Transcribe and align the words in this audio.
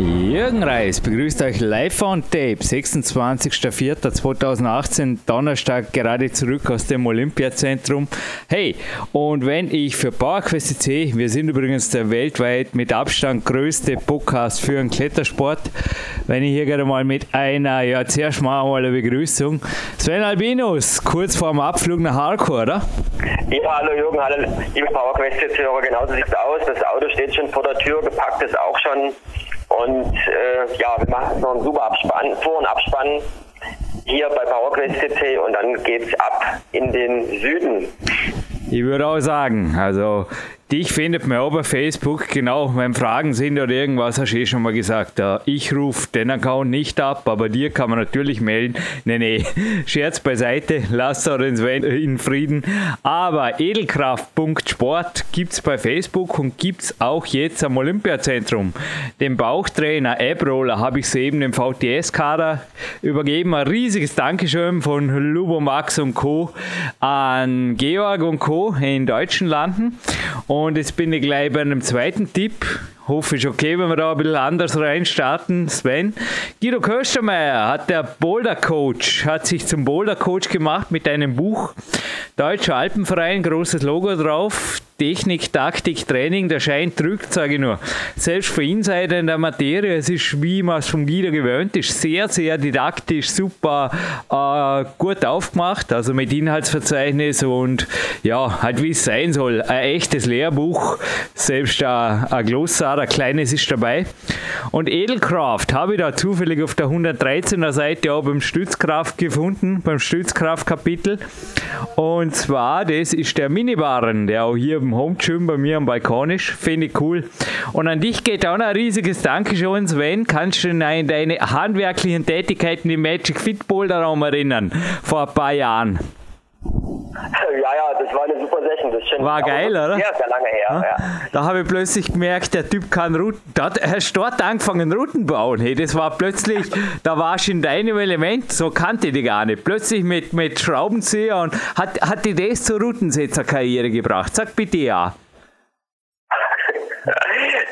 Jürgen 0.00 0.62
Reis 0.62 0.98
begrüßt 0.98 1.42
euch 1.42 1.60
live 1.60 2.00
on 2.00 2.22
Tape, 2.22 2.56
26.04.2018, 2.56 5.18
Donnerstag, 5.26 5.92
gerade 5.92 6.32
zurück 6.32 6.70
aus 6.70 6.86
dem 6.86 7.06
Olympiazentrum. 7.06 8.08
Hey, 8.48 8.76
und 9.12 9.44
wenn 9.44 9.70
ich 9.70 9.96
für 9.96 10.10
PowerQuest 10.10 10.82
C, 10.82 11.12
wir 11.14 11.28
sind 11.28 11.50
übrigens 11.50 11.90
der 11.90 12.08
weltweit 12.08 12.74
mit 12.74 12.94
Abstand 12.94 13.44
größte 13.44 13.96
Podcast 13.96 14.64
für 14.64 14.72
den 14.72 14.88
Klettersport, 14.88 15.60
wenn 16.26 16.44
ich 16.44 16.52
hier 16.52 16.64
gerade 16.64 16.86
mal 16.86 17.04
mit 17.04 17.26
einer, 17.32 17.82
ja, 17.82 18.06
zuerst 18.06 18.40
mal 18.40 18.64
eine 18.74 18.92
Begrüßung. 18.92 19.60
Sven 19.98 20.22
Albinus, 20.22 21.04
kurz 21.04 21.36
vor 21.36 21.50
dem 21.50 21.60
Abflug 21.60 22.00
nach 22.00 22.14
Hardcore, 22.14 22.62
oder? 22.62 22.80
Ja, 23.50 23.76
hallo 23.76 23.92
Jürgen, 23.92 24.18
hallo 24.18 24.46
liebe 24.74 24.86
PowerQuest-Hörer, 24.86 25.82
genauso 25.82 26.14
sieht 26.14 26.26
es 26.26 26.32
aus. 26.32 26.62
Das 26.66 26.82
Auto 26.86 27.06
steht 27.10 27.34
schon 27.34 27.48
vor 27.48 27.64
der 27.64 27.74
Tür, 27.74 28.00
gepackt 28.00 28.42
ist 28.42 28.58
auch 28.58 28.78
schon. 28.78 29.12
Und 29.70 30.14
äh, 30.14 30.76
ja, 30.78 30.96
wir 30.98 31.08
machen 31.08 31.40
noch 31.40 31.54
einen 31.54 31.62
super 31.62 31.82
Abspann, 31.84 32.36
Vor- 32.42 32.58
und 32.58 32.66
Abspann 32.66 33.20
hier 34.04 34.28
bei 34.28 34.44
PowerQuest 34.44 35.00
CC 35.00 35.38
und 35.38 35.52
dann 35.52 35.82
geht's 35.84 36.12
ab 36.18 36.42
in 36.72 36.92
den 36.92 37.26
Süden. 37.40 37.88
Ich 38.70 38.82
würde 38.82 39.06
auch 39.06 39.20
sagen, 39.20 39.74
also 39.78 40.26
Dich 40.72 40.92
findet 40.92 41.26
man 41.26 41.38
auch 41.38 41.50
bei 41.50 41.64
Facebook, 41.64 42.28
genau, 42.28 42.76
wenn 42.76 42.94
Fragen 42.94 43.34
sind 43.34 43.58
oder 43.58 43.72
irgendwas, 43.72 44.20
hast 44.20 44.32
du 44.32 44.38
eh 44.38 44.46
schon 44.46 44.62
mal 44.62 44.72
gesagt. 44.72 45.20
Ich 45.44 45.74
rufe 45.74 46.06
den 46.14 46.30
Account 46.30 46.70
nicht 46.70 47.00
ab, 47.00 47.28
aber 47.28 47.48
dir 47.48 47.70
kann 47.70 47.90
man 47.90 47.98
natürlich 47.98 48.40
melden. 48.40 48.76
Nee, 49.04 49.18
nee, 49.18 49.44
Scherz 49.86 50.20
beiseite, 50.20 50.84
lass 50.92 51.24
Sven 51.24 51.82
in 51.82 52.18
Frieden. 52.18 52.62
Aber 53.02 53.58
Edelkraft.sport 53.58 55.24
gibt 55.32 55.54
es 55.54 55.60
bei 55.60 55.76
Facebook 55.76 56.38
und 56.38 56.56
gibt 56.56 56.82
es 56.82 57.00
auch 57.00 57.26
jetzt 57.26 57.64
am 57.64 57.76
Olympiazentrum. 57.76 58.72
Den 59.18 59.36
Bauchtrainer 59.36 60.20
App-Roller 60.20 60.78
habe 60.78 61.00
ich 61.00 61.08
soeben 61.08 61.40
dem 61.40 61.52
VTS-Kader 61.52 62.62
übergeben. 63.02 63.56
Ein 63.56 63.66
riesiges 63.66 64.14
Dankeschön 64.14 64.82
von 64.82 65.08
Lubo 65.32 65.58
Max 65.58 65.98
und 65.98 66.14
Co. 66.14 66.52
an 67.00 67.76
Georg 67.76 68.22
und 68.22 68.38
Co. 68.38 68.76
in 68.80 69.06
deutschen 69.06 69.48
Landen. 69.48 69.98
Und 70.46 70.59
und 70.66 70.76
jetzt 70.76 70.96
bin 70.96 71.12
ich 71.12 71.22
gleich 71.22 71.52
bei 71.52 71.60
einem 71.60 71.80
zweiten 71.80 72.32
Tipp. 72.32 72.64
Hoffe 73.08 73.36
ich 73.36 73.48
okay, 73.48 73.78
wenn 73.78 73.88
wir 73.88 73.96
da 73.96 74.12
ein 74.12 74.18
bisschen 74.18 74.36
anders 74.36 74.78
reinstarten. 74.78 75.68
Sven. 75.68 76.14
Guido 76.60 76.80
Köstermeier 76.80 77.66
hat 77.68 77.90
der 77.90 78.02
Boulder 78.02 78.56
Coach, 78.56 79.24
hat 79.24 79.46
sich 79.46 79.66
zum 79.66 79.84
Boulder 79.84 80.16
Coach 80.16 80.48
gemacht 80.48 80.90
mit 80.90 81.08
einem 81.08 81.34
Buch. 81.34 81.74
Deutscher 82.36 82.76
Alpenverein, 82.76 83.42
großes 83.42 83.82
Logo 83.82 84.14
drauf. 84.14 84.80
Technik, 85.00 85.50
Taktik, 85.50 86.06
Training, 86.06 86.50
der 86.50 86.60
Schein 86.60 86.92
drückt, 86.94 87.32
sage 87.32 87.54
ich 87.54 87.58
nur. 87.58 87.78
Selbst 88.16 88.50
für 88.50 88.62
Insider 88.62 89.18
in 89.18 89.28
der 89.28 89.38
Materie, 89.38 89.96
es 89.96 90.10
ist, 90.10 90.42
wie 90.42 90.62
man 90.62 90.80
es 90.80 90.88
vom 90.88 91.06
Guido 91.06 91.30
gewöhnt 91.32 91.74
ist, 91.74 91.98
sehr, 91.98 92.28
sehr 92.28 92.58
didaktisch, 92.58 93.30
super 93.30 93.90
äh, 94.30 94.84
gut 94.98 95.24
aufgemacht, 95.24 95.90
also 95.90 96.12
mit 96.12 96.30
Inhaltsverzeichnis 96.34 97.42
und 97.42 97.88
ja, 98.22 98.60
halt 98.60 98.82
wie 98.82 98.90
es 98.90 99.02
sein 99.02 99.32
soll. 99.32 99.62
Ein 99.62 99.84
echtes 99.84 100.26
Lehrbuch, 100.26 100.98
selbst 101.32 101.82
ein, 101.82 102.24
ein 102.24 102.44
Glossar, 102.44 102.98
ein 102.98 103.08
kleines 103.08 103.54
ist 103.54 103.70
dabei. 103.70 104.04
Und 104.70 104.86
Edelkraft 104.86 105.72
habe 105.72 105.94
ich 105.94 105.98
da 105.98 106.14
zufällig 106.14 106.62
auf 106.62 106.74
der 106.74 106.88
113er 106.88 107.72
Seite 107.72 108.12
auch 108.12 108.24
beim 108.24 108.42
Stützkraft 108.42 109.16
gefunden, 109.16 109.80
beim 109.80 109.98
Stützkraft-Kapitel. 109.98 111.20
Und 111.96 112.34
zwar, 112.36 112.84
das 112.84 113.14
ist 113.14 113.38
der 113.38 113.48
Minibaren, 113.48 114.26
der 114.26 114.44
auch 114.44 114.56
hier 114.56 114.89
im 114.90 114.96
Home 114.96 115.14
Gym 115.14 115.46
bei 115.46 115.56
mir 115.56 115.76
am 115.76 115.86
Balkon 115.86 116.30
ist. 116.30 116.46
Finde 116.46 116.86
ich 116.86 117.00
cool. 117.00 117.30
Und 117.72 117.86
an 117.86 118.00
dich 118.00 118.24
geht 118.24 118.44
auch 118.44 118.58
noch 118.58 118.66
ein 118.66 118.74
riesiges 118.74 119.22
Dankeschön, 119.22 119.86
Sven. 119.86 120.26
Kannst 120.26 120.64
du 120.64 120.70
an 120.70 121.06
deine 121.06 121.38
handwerklichen 121.38 122.26
Tätigkeiten 122.26 122.90
im 122.90 123.02
Magic 123.02 123.40
Fit 123.40 123.68
Boulder 123.68 124.02
Raum 124.02 124.22
erinnern? 124.22 124.72
Vor 125.02 125.28
ein 125.28 125.34
paar 125.34 125.52
Jahren. 125.52 126.00
Ja, 127.12 127.74
ja, 127.74 127.98
das 127.98 128.14
war 128.14 128.24
eine 128.24 128.40
super 128.40 128.58
Session. 128.62 128.92
Das 128.92 129.08
schon 129.08 129.24
war 129.24 129.42
geil, 129.42 129.70
oder? 129.70 129.96
Sehr, 129.96 130.14
sehr 130.16 130.28
lange 130.28 130.48
her. 130.48 130.66
Ja? 130.70 130.82
Ja. 130.82 130.96
Da 131.32 131.44
habe 131.44 131.60
ich 131.60 131.68
plötzlich 131.68 132.12
gemerkt, 132.12 132.54
der 132.54 132.68
Typ 132.68 132.90
kann 132.90 133.14
Routen. 133.14 133.40
Da 133.54 133.64
hat 133.64 133.78
er 133.78 133.98
dort 134.12 134.40
angefangen, 134.40 134.92
Routen 134.92 135.26
bauen. 135.26 135.60
Hey, 135.60 135.74
das 135.74 135.94
war 135.94 136.16
plötzlich, 136.16 136.70
da 137.02 137.18
warst 137.18 137.48
du 137.48 137.52
in 137.52 137.62
deinem 137.62 137.98
Element, 137.98 138.52
so 138.52 138.70
kannte 138.70 139.08
ich 139.08 139.12
die 139.12 139.22
gar 139.22 139.44
nicht. 139.44 139.64
Plötzlich 139.64 140.04
mit, 140.04 140.32
mit 140.32 140.60
Schraubenzieher 140.60 141.38
und 141.38 141.54
hat, 141.76 142.00
hat 142.00 142.24
die 142.24 142.34
das 142.34 142.62
zur 142.64 142.80
Routensetzerkarriere 142.80 143.90
gebracht. 143.90 144.34
Sag 144.34 144.54
bitte 144.54 144.78
ja. 144.78 145.14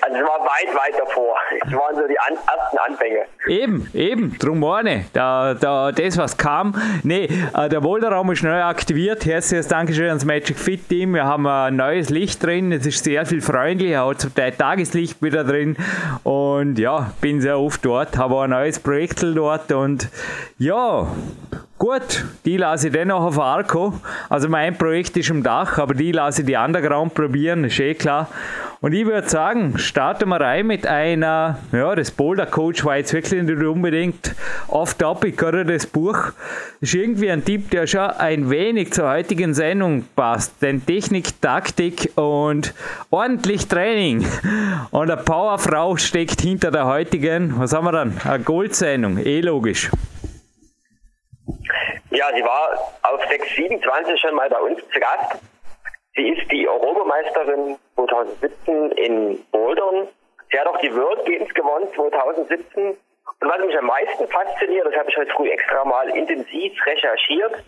Also 0.09 0.21
es 0.21 0.27
war 0.27 0.41
weit, 0.41 0.75
weit 0.75 0.99
davor. 0.99 1.37
Es 1.67 1.73
waren 1.73 1.95
so 1.95 2.07
die 2.09 2.19
an, 2.19 2.33
ersten 2.35 2.79
Anfänge. 2.79 3.27
Eben, 3.47 3.91
eben, 3.93 4.39
drum 4.39 4.61
vorne. 4.61 5.05
Da, 5.13 5.53
da, 5.53 5.93
das, 5.93 6.17
was 6.17 6.37
kam. 6.39 6.75
Nee, 7.03 7.29
äh, 7.55 7.69
der 7.69 7.81
Boulderraum 7.83 8.31
ist 8.33 8.43
neu 8.43 8.63
aktiviert. 8.63 9.27
Herzliches 9.27 9.69
Dankeschön 9.69 10.09
ans 10.09 10.25
Magic 10.25 10.59
Fit 10.59 10.89
Team. 10.89 11.13
Wir 11.13 11.25
haben 11.25 11.47
ein 11.47 11.77
neues 11.77 12.09
Licht 12.09 12.43
drin. 12.43 12.73
Es 12.73 12.87
ist 12.87 13.05
sehr 13.05 13.27
viel 13.27 13.43
freundlicher. 13.43 14.07
Hat 14.07 14.21
zum 14.23 14.35
Teil 14.35 14.53
Tageslicht 14.53 15.23
wieder 15.23 15.45
drin. 15.45 15.77
Und 16.23 16.79
ja, 16.79 17.11
bin 17.21 17.43
sehr 17.43 17.59
oft 17.59 17.85
dort. 17.85 18.17
Habe 18.17 18.41
ein 18.41 18.51
neues 18.51 18.79
Projekt 18.81 19.23
dort. 19.23 19.71
Und 19.73 20.09
ja, 20.59 21.07
Gut, 21.79 22.25
die 22.45 22.57
lasse 22.57 22.89
ich 22.89 22.93
dennoch 22.93 23.23
auf 23.23 23.39
Arco. 23.39 23.95
Also 24.29 24.49
mein 24.49 24.77
Projekt 24.77 25.17
ist 25.17 25.31
im 25.31 25.45
Dach, 25.45 25.79
aber 25.79 25.95
die 25.95 26.11
lasse 26.11 26.41
ich 26.41 26.47
die 26.49 26.57
Underground 26.57 27.15
probieren, 27.15 27.63
ist 27.63 27.79
eh 27.79 27.95
klar. 27.95 28.27
Und 28.81 28.93
ich 28.93 29.07
würde 29.07 29.29
sagen, 29.29 29.77
starten 29.77 30.29
wir 30.29 30.41
rein 30.41 30.65
mit 30.65 30.87
einer, 30.87 31.59
ja, 31.73 31.97
das 31.97 32.13
Boulder 32.13 32.47
Coach 32.47 32.85
war 32.85 32.97
jetzt 32.97 33.13
wirklich 33.13 33.43
nicht 33.43 33.61
unbedingt 33.61 34.37
off-topic, 34.69 35.45
oder 35.45 35.65
das 35.65 35.85
Buch. 35.85 36.17
Ist 36.81 36.95
irgendwie 36.95 37.29
ein 37.29 37.45
Tipp, 37.45 37.71
der 37.71 37.89
schon 37.89 38.09
ein 38.09 38.51
wenig 38.51 38.93
zur 38.93 39.11
heutigen 39.11 39.53
Sendung 39.53 40.05
passt. 40.15 40.63
Denn 40.63 40.87
Technik, 40.87 41.43
Taktik 41.43 42.13
und 42.15 42.73
ordentlich 43.11 43.67
Training. 43.67 44.25
Und 44.93 45.11
eine 45.11 45.21
Powerfrau 45.21 45.97
steckt 45.97 46.41
hinter 46.41 46.71
der 46.71 46.87
heutigen, 46.87 47.59
was 47.59 47.73
haben 47.73 47.85
wir 47.85 47.93
dann? 47.93 48.21
Eine 48.25 48.45
Goldsendung, 48.45 49.19
eh 49.19 49.41
logisch. 49.41 49.91
Ja, 52.11 52.27
sie 52.33 52.43
war 52.43 52.95
auf 53.03 53.21
627 53.29 54.21
schon 54.21 54.37
mal 54.37 54.49
bei 54.49 54.61
uns 54.61 54.79
zu 54.79 55.01
Gast. 55.01 55.43
Sie 56.15 56.29
ist 56.29 56.51
die 56.53 56.69
Europameisterin 56.69 57.77
2017 58.07 58.93
in 58.93 59.45
Bouldern. 59.51 60.09
Sie 60.51 60.59
hat 60.59 60.67
auch 60.67 60.79
die 60.79 60.95
World 60.95 61.25
Games 61.27 61.53
gewonnen 61.55 61.89
2017. 61.95 62.97
Und 63.41 63.49
was 63.49 63.67
mich 63.67 63.79
am 63.79 63.87
meisten 63.87 64.27
fasziniert, 64.29 64.87
das 64.87 64.97
habe 64.97 65.11
ich 65.11 65.17
heute 65.17 65.31
früh 65.33 65.51
extra 65.51 65.85
mal 65.85 66.09
intensiv 66.17 66.75
recherchiert, 66.87 67.63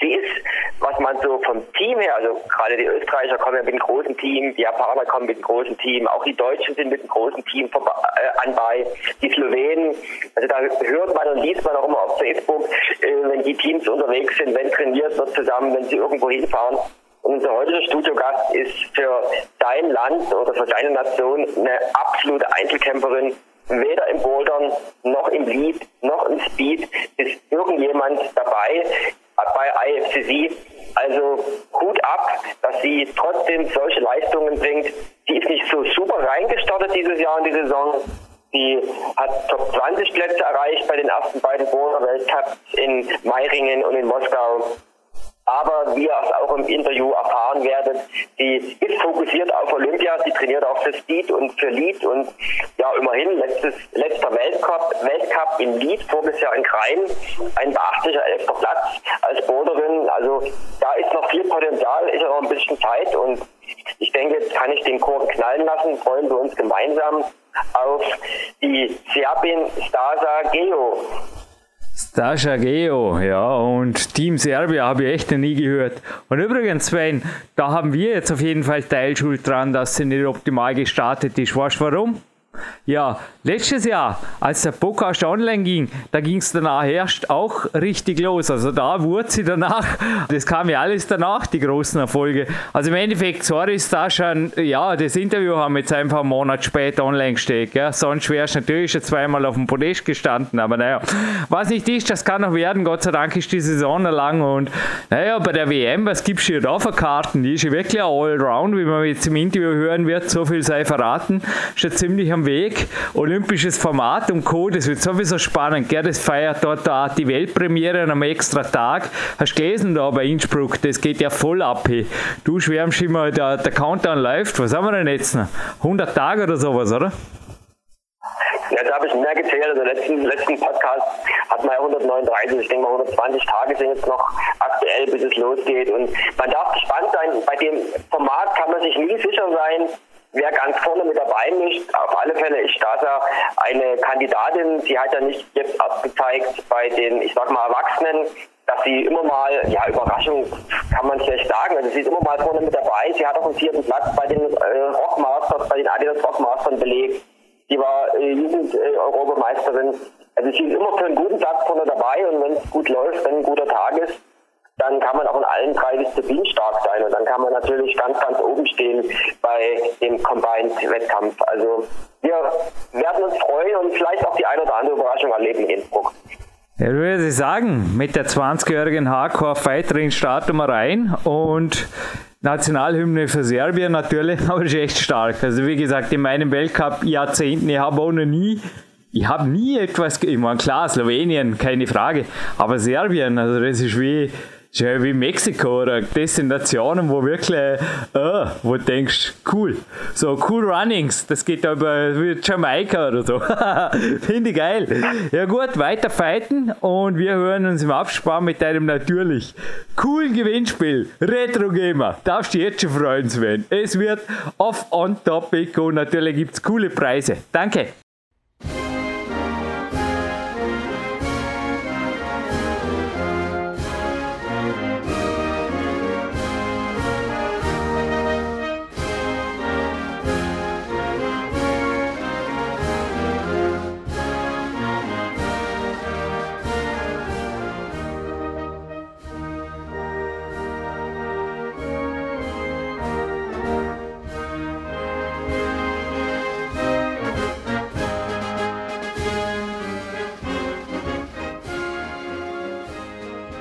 Sie 0.00 0.14
ist, 0.14 0.44
was 0.78 0.98
man 0.98 1.18
so 1.20 1.38
vom 1.42 1.62
Team 1.74 1.98
her, 2.00 2.16
also 2.16 2.40
gerade 2.48 2.76
die 2.76 2.86
Österreicher 2.86 3.36
kommen 3.36 3.56
ja 3.56 3.62
mit 3.62 3.74
einem 3.74 3.80
großen 3.80 4.16
Team, 4.16 4.54
die 4.54 4.62
Japaner 4.62 5.04
kommen 5.04 5.26
mit 5.26 5.36
einem 5.36 5.44
großen 5.44 5.76
Team, 5.76 6.08
auch 6.08 6.24
die 6.24 6.34
Deutschen 6.34 6.74
sind 6.74 6.88
mit 6.88 7.00
einem 7.00 7.10
großen 7.10 7.44
Team 7.44 7.66
äh, 7.66 8.48
anbei, 8.48 8.86
die 9.20 9.30
Slowenen, 9.30 9.94
also 10.34 10.48
da 10.48 10.58
hört 10.58 11.14
man 11.14 11.28
und 11.28 11.42
liest 11.42 11.62
man 11.64 11.76
auch 11.76 11.86
immer 11.86 12.02
auf 12.02 12.18
Facebook, 12.18 12.64
äh, 13.02 13.14
wenn 13.24 13.42
die 13.42 13.54
Teams 13.54 13.86
unterwegs 13.86 14.34
sind, 14.38 14.54
wenn 14.54 14.70
trainiert 14.70 15.18
wird 15.18 15.34
zusammen, 15.34 15.74
wenn 15.74 15.84
sie 15.84 15.96
irgendwo 15.96 16.30
hinfahren. 16.30 16.78
Unser 17.22 17.52
heutiger 17.52 17.82
Studiogast 17.82 18.54
ist 18.54 18.74
für 18.94 19.22
sein 19.60 19.90
Land 19.90 20.34
oder 20.34 20.54
für 20.54 20.66
seine 20.66 20.90
Nation 20.90 21.46
eine 21.56 21.78
absolute 21.94 22.46
Einzelkämpferin, 22.54 23.36
weder 23.68 24.08
im 24.08 24.22
Bouldern 24.22 24.72
noch 25.02 25.28
im 25.28 25.44
Lead 25.44 25.80
noch 26.02 26.26
im 26.26 26.40
Speed 26.40 26.88
ist 27.16 27.40
irgendjemand 27.50 28.20
dabei 28.34 28.84
bei 29.54 29.90
IFCC. 29.90 30.56
Also 30.94 31.44
Hut 31.72 32.04
ab, 32.04 32.30
dass 32.62 32.82
sie 32.82 33.08
trotzdem 33.16 33.66
solche 33.68 34.00
Leistungen 34.00 34.58
bringt. 34.58 34.86
Sie 35.26 35.36
ist 35.36 35.48
nicht 35.48 35.66
so 35.70 35.84
super 35.84 36.26
reingestartet 36.26 36.94
dieses 36.94 37.20
Jahr 37.20 37.38
in 37.38 37.44
die 37.44 37.52
Saison. 37.52 37.94
Sie 38.52 38.80
hat 39.16 39.48
Top 39.48 39.72
20 39.72 40.12
Plätze 40.12 40.42
erreicht 40.42 40.88
bei 40.88 40.96
den 40.96 41.08
ersten 41.08 41.40
beiden 41.40 41.70
Boulder 41.70 42.04
Weltcups 42.04 42.56
in 42.72 43.08
Meiringen 43.22 43.84
und 43.84 43.94
in 43.94 44.06
Moskau. 44.06 44.64
Aber 45.52 45.96
wie 45.96 46.04
ihr 46.04 46.16
es 46.22 46.32
auch 46.32 46.56
im 46.56 46.66
Interview 46.66 47.10
erfahren 47.10 47.64
werdet, 47.64 47.98
sie 48.36 48.76
ist 48.80 49.02
fokussiert 49.02 49.52
auf 49.52 49.72
Olympia, 49.72 50.16
sie 50.24 50.30
trainiert 50.30 50.64
auch 50.64 50.78
für 50.82 50.92
Speed 50.92 51.30
und 51.30 51.50
für 51.58 51.70
Lead 51.70 52.04
und 52.04 52.28
ja, 52.76 52.92
immerhin 52.98 53.38
letztes, 53.38 53.74
letzter 53.92 54.32
Weltcup, 54.32 54.94
Weltcup 55.02 55.60
in 55.60 55.80
Lead 55.80 56.02
voriges 56.04 56.40
Jahr 56.40 56.54
in 56.54 56.62
Krein, 56.62 56.98
ein 57.56 57.72
beachtlicher 57.72 58.24
elfter 58.26 58.54
Platz 58.54 59.00
als 59.22 59.46
Boulderin. 59.46 60.08
Also 60.10 60.42
da 60.80 60.92
ist 60.92 61.12
noch 61.12 61.28
viel 61.30 61.44
Potenzial, 61.44 62.08
ist 62.10 62.24
auch 62.24 62.42
ein 62.42 62.48
bisschen 62.48 62.78
Zeit 62.78 63.14
und 63.16 63.40
ich 63.98 64.12
denke, 64.12 64.34
jetzt 64.34 64.54
kann 64.54 64.70
ich 64.72 64.82
den 64.84 65.00
Chor 65.00 65.26
knallen 65.28 65.64
lassen, 65.64 65.96
freuen 65.96 66.28
wir 66.28 66.38
uns 66.38 66.54
gemeinsam 66.54 67.24
auf 67.74 68.02
die 68.62 68.98
Serbin 69.12 69.66
Stasa 69.88 70.42
Geo. 70.52 71.04
Stascha 72.08 72.56
Geo, 72.56 73.18
ja, 73.20 73.54
und 73.56 74.14
Team 74.14 74.38
Serbia 74.38 74.86
habe 74.86 75.04
ich 75.04 75.14
echt 75.14 75.30
noch 75.30 75.38
nie 75.38 75.54
gehört. 75.54 76.00
Und 76.28 76.40
übrigens, 76.40 76.86
Sven, 76.86 77.22
da 77.56 77.68
haben 77.68 77.92
wir 77.92 78.08
jetzt 78.08 78.32
auf 78.32 78.40
jeden 78.40 78.62
Fall 78.62 78.82
Teilschuld 78.82 79.46
dran, 79.46 79.74
dass 79.74 79.96
sie 79.96 80.06
nicht 80.06 80.24
optimal 80.24 80.74
gestartet 80.74 81.38
ist. 81.38 81.54
Weißt 81.54 81.78
du 81.78 81.84
warum? 81.84 82.22
Ja, 82.86 83.18
letztes 83.44 83.84
Jahr, 83.84 84.20
als 84.40 84.62
der 84.62 84.72
Podcast 84.72 85.22
online 85.24 85.62
ging, 85.62 85.88
da 86.10 86.20
ging 86.20 86.38
es 86.38 86.52
danach 86.52 86.84
erst 86.86 87.30
auch 87.30 87.66
richtig 87.74 88.20
los. 88.20 88.50
Also 88.50 88.72
da 88.72 89.02
wurde 89.02 89.30
sie 89.30 89.44
danach, 89.44 89.86
das 90.28 90.46
kam 90.46 90.68
ja 90.68 90.80
alles 90.80 91.06
danach, 91.06 91.46
die 91.46 91.60
großen 91.60 92.00
Erfolge. 92.00 92.46
Also 92.72 92.90
im 92.90 92.96
Endeffekt, 92.96 93.44
sorry, 93.44 93.74
ist 93.74 93.92
da 93.92 94.10
schon, 94.10 94.52
ja, 94.56 94.96
das 94.96 95.16
Interview 95.16 95.56
haben 95.56 95.74
wir 95.74 95.80
jetzt 95.80 95.92
einfach 95.92 96.20
einen 96.20 96.28
Monat 96.28 96.64
später 96.64 97.04
online 97.04 97.34
gestellt. 97.34 97.74
Ja. 97.74 97.92
Sonst 97.92 98.28
wäre 98.30 98.44
es 98.44 98.54
natürlich 98.54 98.92
schon 98.92 99.02
zweimal 99.02 99.44
auf 99.46 99.54
dem 99.54 99.66
Podest 99.66 100.04
gestanden. 100.04 100.58
Aber 100.58 100.76
naja, 100.76 101.00
was 101.48 101.68
nicht 101.68 101.88
ist, 101.88 102.10
das 102.10 102.24
kann 102.24 102.42
noch 102.42 102.54
werden. 102.54 102.84
Gott 102.84 103.02
sei 103.02 103.10
Dank 103.10 103.36
ist 103.36 103.52
die 103.52 103.60
Saison 103.60 104.02
lang. 104.02 104.40
Und 104.40 104.70
naja, 105.10 105.38
bei 105.38 105.52
der 105.52 105.68
WM, 105.68 106.06
was 106.06 106.24
gibst 106.24 106.48
du 106.48 106.60
da 106.60 106.78
für 106.78 106.92
Karten? 106.92 107.42
Die 107.42 107.54
ist 107.54 107.62
ja 107.62 107.70
wirklich 107.70 108.02
ein 108.02 108.08
Allround, 108.08 108.76
wie 108.76 108.84
man 108.84 109.04
jetzt 109.04 109.26
im 109.26 109.36
Interview 109.36 109.68
hören 109.68 110.06
wird. 110.06 110.28
So 110.30 110.44
viel 110.44 110.62
sei 110.62 110.84
verraten. 110.84 111.42
Ja 111.76 111.90
ziemlich 111.90 112.32
am 112.32 112.46
Weg. 112.50 112.88
Olympisches 113.14 113.78
Format 113.78 114.28
und 114.30 114.44
Co. 114.44 114.70
Das 114.70 114.88
wird 114.88 115.00
sowieso 115.00 115.38
spannend. 115.38 115.88
Gell? 115.88 116.02
Das 116.02 116.18
feiert 116.18 116.64
dort 116.64 116.88
auch 116.88 117.14
die 117.14 117.28
Weltpremiere 117.28 118.02
an 118.02 118.10
einem 118.10 118.22
extra 118.22 118.64
Tag. 118.64 119.08
Hast 119.38 119.52
du 119.52 119.62
gelesen 119.62 119.94
da 119.94 120.10
bei 120.10 120.24
Innsbruck? 120.24 120.82
Das 120.82 121.00
geht 121.00 121.20
ja 121.20 121.30
voll 121.30 121.62
ab. 121.62 121.86
Hey. 121.86 122.06
Du 122.44 122.58
schwärmst 122.58 123.00
immer, 123.02 123.30
der, 123.30 123.58
der 123.58 123.72
Countdown 123.72 124.18
läuft. 124.18 124.58
Was 124.58 124.74
haben 124.74 124.84
wir 124.84 124.92
denn 124.92 125.06
jetzt 125.06 125.34
noch? 125.34 125.46
100 125.78 126.12
Tage 126.12 126.42
oder 126.42 126.56
sowas, 126.56 126.92
oder? 126.92 127.12
Ja, 128.70 128.82
da 128.84 128.94
habe 128.96 129.06
ich 129.06 129.14
mehr 129.14 129.34
gezählt. 129.34 129.66
Also 129.66 129.82
letzten, 129.82 130.22
letzten 130.22 130.58
Podcast 130.58 131.06
hat 131.48 131.64
man 131.64 131.72
ja 131.72 131.78
139. 131.78 132.58
Ich 132.58 132.68
denke 132.68 132.82
mal 132.82 132.92
120 132.92 133.46
Tage 133.46 133.76
sind 133.76 133.88
jetzt 133.94 134.06
noch 134.06 134.28
aktuell, 134.58 135.06
bis 135.06 135.22
es 135.22 135.36
losgeht. 135.36 135.90
Und 135.90 136.10
man 136.36 136.50
darf 136.50 136.72
gespannt 136.72 137.12
sein. 137.12 137.42
Bei 137.46 137.56
dem 137.56 137.78
Format 138.10 138.54
kann 138.56 138.72
man 138.72 138.82
sich 138.82 138.96
nie 138.96 139.16
sicher 139.16 139.46
sein, 139.48 139.88
wer 140.32 140.50
ganz 140.52 140.76
vorne 140.78 141.04
mit 141.04 141.16
dabei 141.16 141.50
mischt. 141.58 141.92
Auf 141.94 142.22
alle 142.22 142.34
Fälle 142.34 142.60
ist 142.62 142.74
Stasa 142.74 143.20
eine 143.56 143.96
Kandidatin. 143.98 144.80
Sie 144.80 144.98
hat 144.98 145.12
ja 145.12 145.20
nicht 145.20 145.46
jetzt 145.54 145.76
erst 145.80 146.02
gezeigt 146.02 146.68
bei 146.68 146.88
den, 146.88 147.22
ich 147.22 147.34
sag 147.34 147.50
mal, 147.50 147.66
Erwachsenen, 147.68 148.26
dass 148.66 148.82
sie 148.84 149.04
immer 149.04 149.22
mal, 149.24 149.60
ja, 149.68 149.86
Überraschung 149.88 150.46
kann 150.94 151.06
man 151.06 151.20
schlecht 151.20 151.48
sagen. 151.48 151.76
Also 151.76 151.90
sie 151.90 152.00
ist 152.00 152.08
immer 152.08 152.20
mal 152.22 152.38
vorne 152.38 152.60
mit 152.60 152.74
dabei. 152.74 153.12
Sie 153.14 153.26
hat 153.26 153.36
auch 153.38 153.46
einen 153.46 153.54
vierten 153.54 153.84
Platz 153.84 154.14
bei 154.16 154.26
den 154.26 154.40
äh, 154.40 154.80
Rockmasters, 154.80 155.68
bei 155.68 155.76
den 155.76 155.88
Adidas 155.88 156.22
Rockmasters 156.22 156.78
belegt. 156.78 157.24
Sie 157.68 157.78
war 157.78 158.14
äh, 158.14 158.32
Jugend-Europameisterin. 158.32 159.88
Äh, 159.88 159.96
also 160.36 160.50
sie 160.52 160.64
ist 160.64 160.74
immer 160.74 160.96
für 160.96 161.06
einen 161.06 161.16
guten 161.16 161.38
Platz 161.38 161.64
vorne 161.66 161.82
dabei 161.84 162.26
und 162.28 162.42
wenn 162.42 162.52
es 162.52 162.70
gut 162.70 162.88
läuft, 162.88 163.24
wenn 163.24 163.36
ein 163.36 163.42
guter 163.42 163.66
Tag 163.66 163.98
ist, 163.98 164.20
dann 164.80 164.98
kann 165.00 165.16
man 165.16 165.26
auch 165.26 165.36
in 165.36 165.44
allen 165.44 165.74
drei 165.74 165.96
Disziplinen 165.98 166.46
stark 166.46 166.76
sein 166.84 167.04
und 167.04 167.12
dann 167.12 167.24
kann 167.24 167.40
man 167.40 167.52
natürlich 167.52 167.96
ganz, 167.96 168.18
ganz 168.18 168.38
oben 168.40 168.66
stehen 168.66 169.04
bei 169.42 169.80
dem 170.00 170.22
Combined-Wettkampf. 170.22 171.36
Also 171.46 171.86
wir 172.22 172.34
werden 172.92 173.24
uns 173.24 173.36
freuen 173.38 173.76
und 173.82 173.92
vielleicht 173.92 174.26
auch 174.26 174.36
die 174.36 174.46
eine 174.46 174.62
oder 174.62 174.76
andere 174.76 174.96
Überraschung 174.96 175.32
erleben 175.32 175.60
in 175.60 175.70
Innsbruck. 175.70 176.12
Ja, 176.78 176.86
würde 176.88 177.28
ich 177.28 177.36
sagen, 177.36 177.96
mit 177.96 178.16
der 178.16 178.24
20-jährigen 178.24 179.10
Hardcore-Fighterin 179.10 180.10
starten 180.10 180.56
wir 180.56 180.68
rein 180.68 181.14
und 181.24 181.86
Nationalhymne 182.40 183.28
für 183.28 183.44
Serbien 183.44 183.92
natürlich, 183.92 184.40
aber 184.48 184.62
ist 184.62 184.74
echt 184.74 184.96
stark. 184.96 185.36
Also 185.42 185.66
wie 185.66 185.76
gesagt, 185.76 186.10
in 186.12 186.22
meinem 186.22 186.50
Weltcup-Jahrzehnten, 186.50 187.68
ich 187.68 187.78
habe 187.78 188.00
auch 188.00 188.12
noch 188.12 188.24
nie 188.24 188.60
ich 189.12 189.26
habe 189.26 189.48
nie 189.48 189.76
etwas, 189.76 190.22
ich 190.22 190.38
meine, 190.38 190.56
klar, 190.56 190.88
Slowenien, 190.88 191.58
keine 191.58 191.88
Frage, 191.88 192.26
aber 192.58 192.78
Serbien, 192.78 193.38
also 193.38 193.58
das 193.58 193.80
ist 193.80 193.98
wie, 193.98 194.30
ja 194.72 195.02
wie 195.02 195.12
Mexiko 195.12 195.82
oder 195.82 196.00
Destinationen, 196.00 197.08
wo 197.08 197.24
wirklich, 197.24 197.58
äh, 197.58 197.78
wo 198.62 198.76
du 198.76 198.84
denkst, 198.84 199.34
cool. 199.52 199.76
So 200.14 200.38
cool 200.48 200.70
Runnings, 200.70 201.26
das 201.26 201.44
geht 201.44 201.64
da 201.64 201.72
über 201.72 202.10
Jamaika 202.42 203.08
oder 203.08 203.22
so. 203.22 203.40
Finde 204.20 204.50
ich 204.50 204.56
geil. 204.56 205.02
Ja 205.32 205.44
gut, 205.46 205.76
weiter 205.78 206.10
fighten 206.10 206.72
und 206.80 207.16
wir 207.16 207.34
hören 207.34 207.66
uns 207.66 207.82
im 207.82 207.90
Abspann 207.90 208.44
mit 208.44 208.62
einem 208.62 208.86
natürlich 208.86 209.54
coolen 209.96 210.34
Gewinnspiel. 210.34 211.08
Retro 211.20 211.70
Gamer. 211.70 212.18
Darfst 212.24 212.54
du 212.54 212.58
jetzt 212.58 212.80
schon 212.80 212.90
freuen, 212.90 213.28
Sven. 213.28 213.64
Es 213.70 213.98
wird 213.98 214.20
off 214.58 214.86
on 214.90 215.16
topic 215.24 215.78
und 215.80 215.94
natürlich 215.94 216.36
gibt 216.36 216.54
es 216.54 216.62
coole 216.62 216.90
Preise. 216.90 217.38
Danke. 217.52 217.88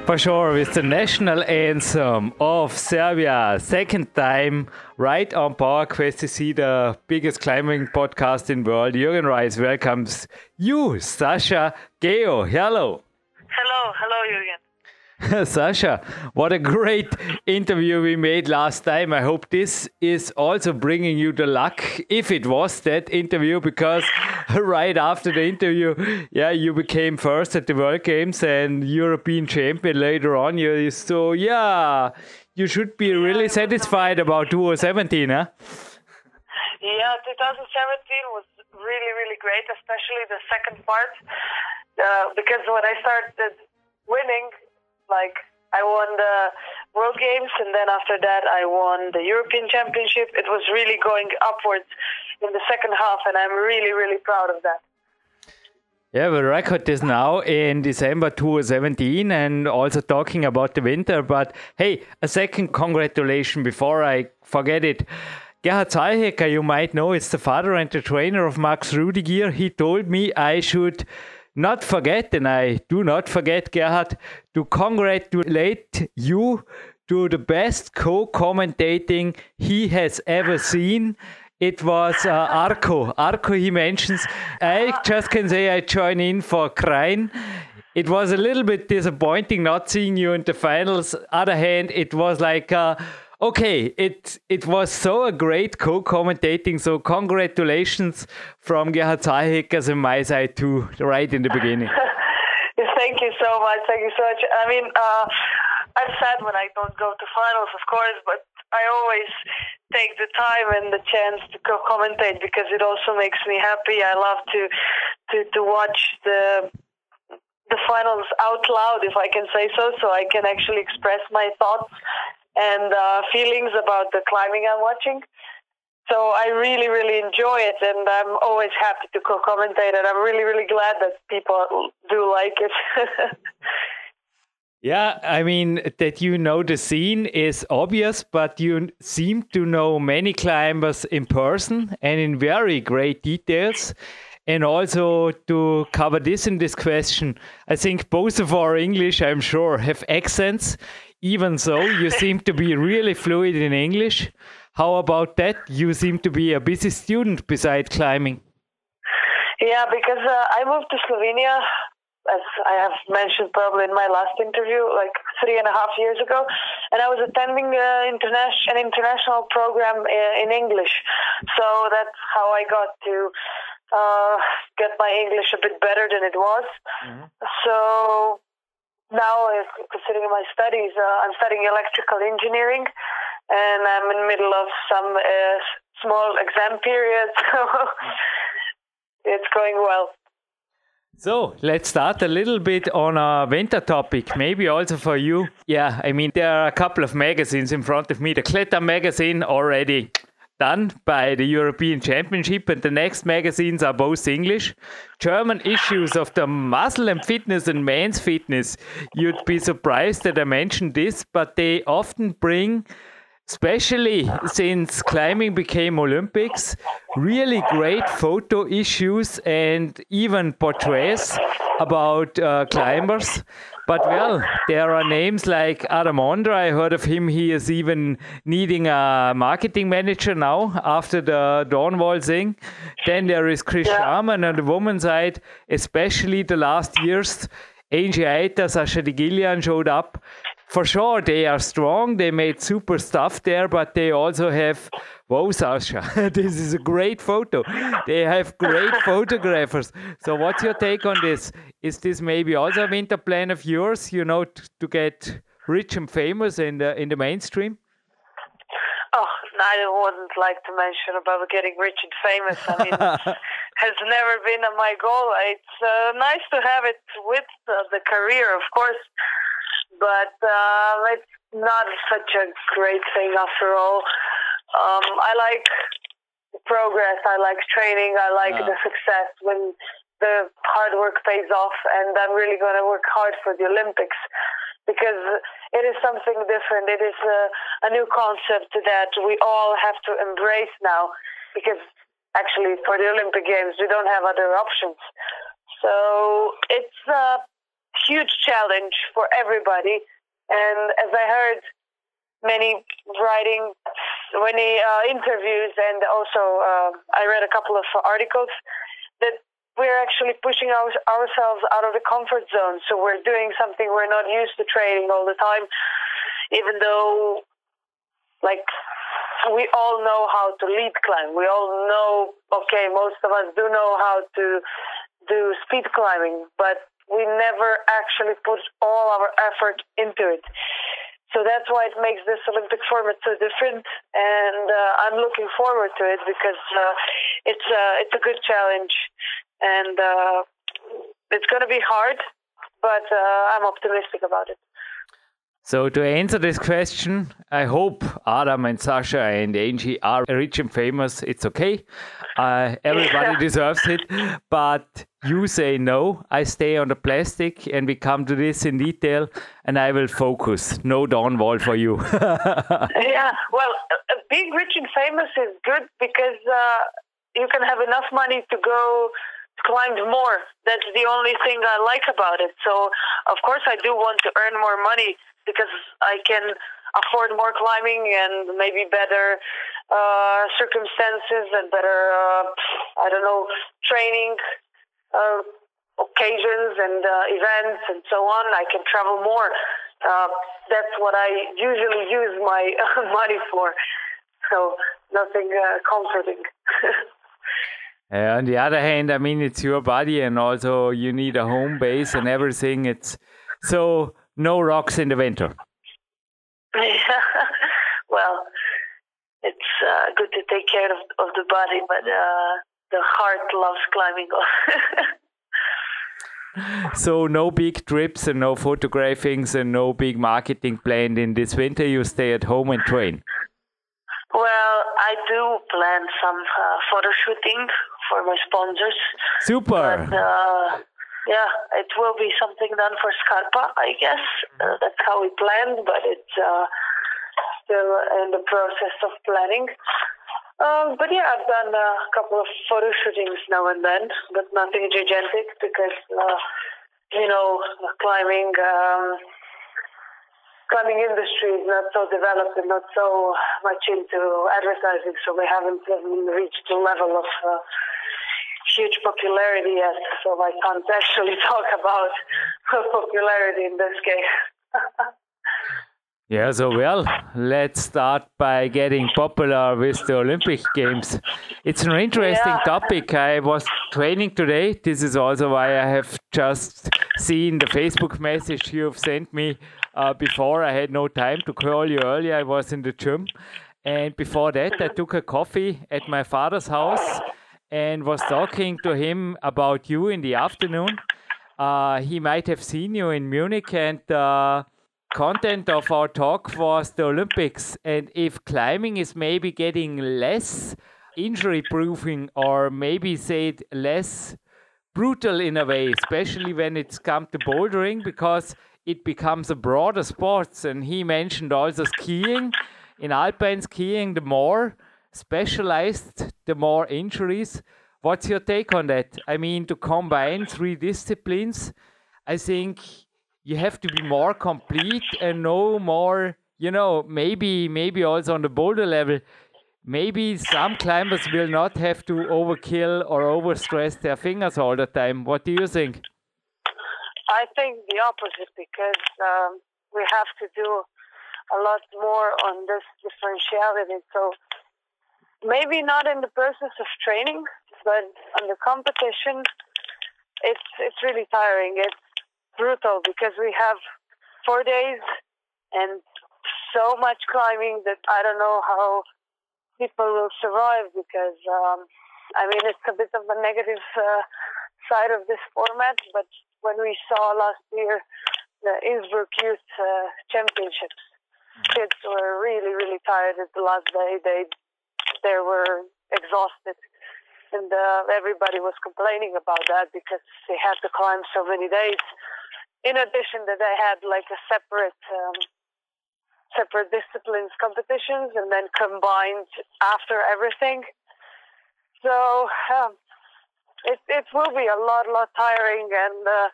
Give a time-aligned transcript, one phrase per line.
[0.10, 3.58] For sure with the national anthem of Serbia.
[3.60, 4.68] Second time
[4.98, 8.96] right on Power Quest to see the biggest climbing podcast in the world.
[8.96, 10.28] Jürgen Reis welcomes
[10.58, 12.50] you, Sasha Gejo.
[12.50, 13.04] Hello.
[13.38, 14.69] Hello, hello, Jürgen.
[15.44, 16.02] Sasha,
[16.34, 17.14] what a great
[17.46, 19.12] interview we made last time.
[19.12, 24.06] I hope this is also bringing you the luck, if it was that interview, because
[24.56, 25.94] right after the interview,
[26.32, 30.58] yeah, you became first at the World Games and European champion later on.
[30.58, 32.12] You so yeah,
[32.56, 35.48] you should be really satisfied about 2017, huh?
[36.80, 37.60] Yeah, 2017
[38.32, 41.12] was really, really great, especially the second part,
[42.00, 43.60] uh, because when I started
[44.08, 44.48] winning,
[45.10, 45.36] like
[45.74, 46.38] I won the
[46.98, 50.30] World Games, and then after that, I won the European Championship.
[50.34, 51.86] It was really going upwards
[52.42, 54.82] in the second half, and I'm really, really proud of that.
[56.12, 61.22] Yeah, the record is now in December 2017 and also talking about the winter.
[61.22, 65.06] But hey, a second congratulation before I forget it.
[65.62, 69.52] Gerhard Zahlhecker, you might know, is the father and the trainer of Max Rudiger.
[69.52, 71.06] He told me I should
[71.60, 74.18] not forget, and I do not forget, Gerhard,
[74.54, 76.64] to congratulate you
[77.08, 81.16] to the best co-commentating he has ever seen.
[81.60, 83.14] It was uh, Arco.
[83.18, 84.26] Arco, he mentions.
[84.62, 87.30] I just can say I join in for crying.
[87.96, 91.16] It was a little bit disappointing not seeing you in the finals.
[91.32, 92.72] Other hand, it was like.
[92.72, 92.96] Uh,
[93.42, 96.80] okay, it it was so a great co-commentating.
[96.80, 98.28] So congratulations
[98.60, 101.90] from Gerhard Zahlheckers and my side too, right in the beginning.
[102.98, 103.80] Thank you so much.
[103.88, 104.42] Thank you so much.
[104.60, 105.26] I mean, uh,
[105.96, 109.32] I'm sad when I don't go to finals, of course, but I always
[109.96, 114.04] take the time and the chance to co commentate because it also makes me happy.
[114.04, 114.62] I love to
[115.32, 116.70] to to watch the
[117.70, 121.52] the finals out loud, if I can say so, so I can actually express my
[121.60, 121.94] thoughts
[122.60, 125.22] and uh, feelings about the climbing I'm watching.
[126.12, 130.44] So I really, really enjoy it, and I'm always happy to co-commentate, and I'm really,
[130.44, 132.72] really glad that people do like it.
[134.82, 140.00] yeah, I mean that you know the scene is obvious, but you seem to know
[140.00, 143.94] many climbers in person and in very great details.
[144.48, 147.38] And also to cover this in this question,
[147.68, 150.76] I think both of our English, I'm sure, have accents.
[151.22, 154.32] Even so, you seem to be really fluid in English.
[154.74, 155.58] How about that?
[155.68, 158.42] You seem to be a busy student beside climbing.
[159.60, 161.60] Yeah, because uh, I moved to Slovenia,
[162.32, 165.12] as I have mentioned probably in my last interview, like
[165.44, 166.46] three and a half years ago,
[166.92, 170.96] and I was attending uh, international an international program in, uh, English.
[171.60, 173.16] So that's how I got to
[173.92, 174.36] uh,
[174.78, 176.64] get my English a bit better than it was.
[177.04, 177.28] Mm-hmm.
[177.68, 178.40] So
[179.12, 179.48] now,
[179.92, 182.86] considering my studies, uh, I'm studying electrical engineering,
[183.50, 185.58] and I'm in the middle of some uh,
[186.02, 187.60] small exam period, so
[189.26, 190.10] it's going well.
[191.18, 195.50] So let's start a little bit on a winter topic, maybe also for you.
[195.68, 198.34] Yeah, I mean, there are a couple of magazines in front of me.
[198.34, 200.12] The Kletter magazine already
[200.60, 204.76] done by the European Championship, and the next magazines are both English.
[205.20, 208.78] German issues of the muscle and fitness and men's fitness.
[209.14, 212.86] You'd be surprised that I mentioned this, but they often bring,
[213.48, 216.76] especially since climbing became Olympics,
[217.16, 221.38] really great photo issues and even portraits
[221.80, 223.44] about uh, climbers.
[223.90, 226.54] But well, there are names like Adam Ondra.
[226.54, 227.28] I heard of him.
[227.28, 232.56] He is even needing a marketing manager now after the Dawnwall thing.
[233.08, 234.00] Then there is Chris yeah.
[234.00, 237.50] Sharma on the women's side, especially the last years.
[237.92, 240.24] Angy Eiter, Sasha DiGiulian showed up
[240.70, 242.18] for sure they are strong.
[242.18, 244.90] They made super stuff there, but they also have.
[245.28, 246.02] Whoa, Sasha,
[246.34, 247.64] this is a great photo.
[248.08, 249.92] They have great photographers.
[250.24, 251.52] So, what's your take on this?
[251.82, 254.14] Is this maybe also a winter plan of yours?
[254.14, 257.78] You know, to get rich and famous in the in the mainstream?
[259.14, 259.26] Oh,
[259.60, 262.58] I wouldn't like to mention about getting rich and famous.
[262.68, 262.94] I mean,
[263.82, 265.34] has never been my goal.
[265.50, 269.02] It's uh, nice to have it with uh, the career, of course
[270.00, 274.02] but uh, it's not such a great thing after all.
[274.74, 275.66] Um, I like
[276.66, 277.20] progress.
[277.26, 278.16] I like training.
[278.18, 279.74] I like the success when
[280.20, 284.18] the hard work pays off, and I'm really going to work hard for the Olympics
[284.90, 285.22] because
[285.72, 286.90] it is something different.
[286.90, 287.40] It is a,
[287.88, 291.14] a new concept that we all have to embrace now
[291.54, 291.80] because
[292.34, 294.98] actually for the Olympic Games we don't have other options.
[295.82, 295.94] So
[296.74, 297.38] it's uh,
[298.08, 300.00] huge challenge for everybody.
[300.50, 301.62] And as I heard
[302.44, 302.84] many
[303.20, 303.74] writing,
[304.34, 308.50] many uh, interviews, and also uh, I read a couple of articles
[309.22, 309.44] that
[309.78, 312.80] we're actually pushing our, ourselves out of the comfort zone.
[312.88, 315.68] So we're doing something we're not used to training all the time,
[316.52, 317.44] even though,
[318.44, 318.64] like,
[319.56, 321.36] we all know how to lead climb.
[321.36, 324.60] We all know, okay, most of us do know how to
[325.28, 330.46] do speed climbing, but we never actually put all our effort into it.
[331.34, 333.86] So that's why it makes this Olympic format so different,
[334.18, 336.94] and uh, I'm looking forward to it because uh,
[337.46, 338.94] it's uh, it's a good challenge,
[339.62, 340.42] and uh,
[341.30, 342.18] it's going to be hard,
[342.82, 344.58] but uh, I'm optimistic about it.
[345.64, 350.74] So to answer this question, I hope Adam and Sasha and Angy are rich and
[350.74, 351.22] famous.
[351.22, 351.86] It's okay.
[352.38, 354.02] Uh, everybody deserves it.
[354.50, 356.24] But you say no.
[356.32, 359.28] I stay on the plastic, and we come to this in detail.
[359.66, 360.84] And I will focus.
[360.84, 361.98] No Dawnwall for you.
[362.14, 363.32] yeah.
[363.52, 366.78] Well, uh, being rich and famous is good because uh,
[367.36, 369.10] you can have enough money to go
[369.66, 370.40] climbed more.
[370.66, 372.56] That's the only thing I like about it.
[372.64, 372.90] So,
[373.28, 375.72] of course, I do want to earn more money because
[376.02, 376.56] I can
[376.96, 379.38] afford more climbing and maybe better
[379.92, 382.46] uh, circumstances and better, uh,
[383.04, 383.48] I don't know,
[383.84, 384.38] training
[385.14, 385.42] uh,
[386.00, 388.46] occasions and uh, events and so on.
[388.54, 389.52] I can travel more.
[390.00, 390.28] Uh,
[390.70, 392.72] that's what I usually use my
[393.14, 393.74] money for.
[394.50, 394.76] So
[395.14, 396.44] nothing uh, comforting.
[398.12, 401.46] Uh, on the other hand, I mean, it's your body, and also you need a
[401.46, 402.86] home base and everything.
[402.86, 403.16] It's
[403.62, 405.56] so no rocks in the winter.
[408.10, 408.48] well,
[409.44, 412.58] it's uh, good to take care of, of the body, but uh,
[412.92, 414.28] the heart loves climbing.
[416.96, 421.86] so no big trips and no photographings and no big marketing planned in this winter.
[421.86, 423.24] You stay at home and train.
[424.34, 427.68] Well, I do plan some uh, photo shooting
[428.10, 428.98] for my sponsors.
[429.42, 430.06] Super.
[430.10, 430.78] But, uh,
[431.28, 434.22] yeah, it will be something done for Scarpa, I guess.
[434.62, 436.66] Uh, that's how we planned, but it's uh,
[437.64, 437.92] still
[438.24, 439.68] in the process of planning.
[440.60, 444.92] Um, but yeah, I've done a couple of photo shootings now and then, but nothing
[444.92, 446.40] gigantic because, uh,
[447.16, 447.64] you know,
[448.04, 448.52] climbing.
[448.60, 449.18] Um,
[450.68, 454.20] climbing industry is not so developed and not so much into
[454.54, 455.82] advertising, so we haven't
[456.28, 457.58] reached the level of uh,
[458.76, 459.98] huge popularity yet.
[460.28, 462.14] So I can't actually talk about
[462.92, 464.34] popularity in this case.
[466.30, 471.20] yeah, so well, let's start by getting popular with the Olympic Games.
[471.64, 472.62] It's an interesting yeah.
[472.64, 473.16] topic.
[473.16, 474.74] I was training today.
[474.74, 479.58] This is also why I have just seen the Facebook message you've sent me
[479.96, 482.36] uh, before I had no time to call you earlier.
[482.36, 483.26] I was in the gym.
[483.84, 487.22] And before that, I took a coffee at my father's house
[487.72, 491.00] and was talking to him about you in the afternoon.
[491.58, 494.64] Uh, he might have seen you in Munich, and uh,
[495.14, 497.78] content of our talk was the Olympics.
[497.84, 500.76] And if climbing is maybe getting less
[501.18, 504.38] injury proofing, or maybe say it less
[504.94, 510.04] brutal in a way, especially when it's come to bouldering, because it becomes a broader
[510.04, 510.64] sport.
[510.66, 512.54] And he mentioned also skiing.
[513.00, 514.76] In alpine skiing, the more
[515.14, 517.62] specialized, the more injuries.
[518.02, 519.18] What's your take on that?
[519.28, 521.74] I mean, to combine three disciplines,
[522.26, 522.80] I think
[523.50, 526.38] you have to be more complete and know more.
[526.60, 529.20] You know, maybe maybe also on the boulder level,
[529.84, 535.24] maybe some climbers will not have to overkill or overstress their fingers all the time.
[535.24, 536.02] What do you think?
[537.40, 539.60] I think the opposite because um,
[539.96, 540.70] we have to do
[541.58, 544.00] a lot more on this differentiality.
[544.14, 544.32] So
[545.44, 547.44] maybe not in the process of training,
[547.84, 548.06] but
[548.38, 549.42] on the competition,
[550.44, 551.74] it's it's really tiring.
[551.78, 552.09] It's
[552.60, 553.80] brutal because we have
[554.46, 555.00] four days
[555.72, 556.04] and
[556.76, 559.04] so much climbing that I don't know how
[559.80, 561.88] people will survive because um,
[562.36, 564.22] I mean it's a bit of a negative uh,
[564.92, 566.28] side of this format, but
[566.60, 568.04] when we saw last year
[568.64, 571.00] the Innsbruck Youth uh, Championships.
[571.76, 574.20] Kids were really, really tired at the last day.
[574.24, 574.48] They
[575.24, 576.80] they were exhausted,
[577.54, 582.02] and uh, everybody was complaining about that because they had to climb so many days.
[582.84, 585.38] In addition, that they had like a separate um,
[586.56, 589.50] separate disciplines competitions, and then combined
[589.84, 590.84] after everything.
[592.02, 592.96] So um,
[593.86, 596.22] it it will be a lot, lot tiring and.
[596.28, 596.50] Uh,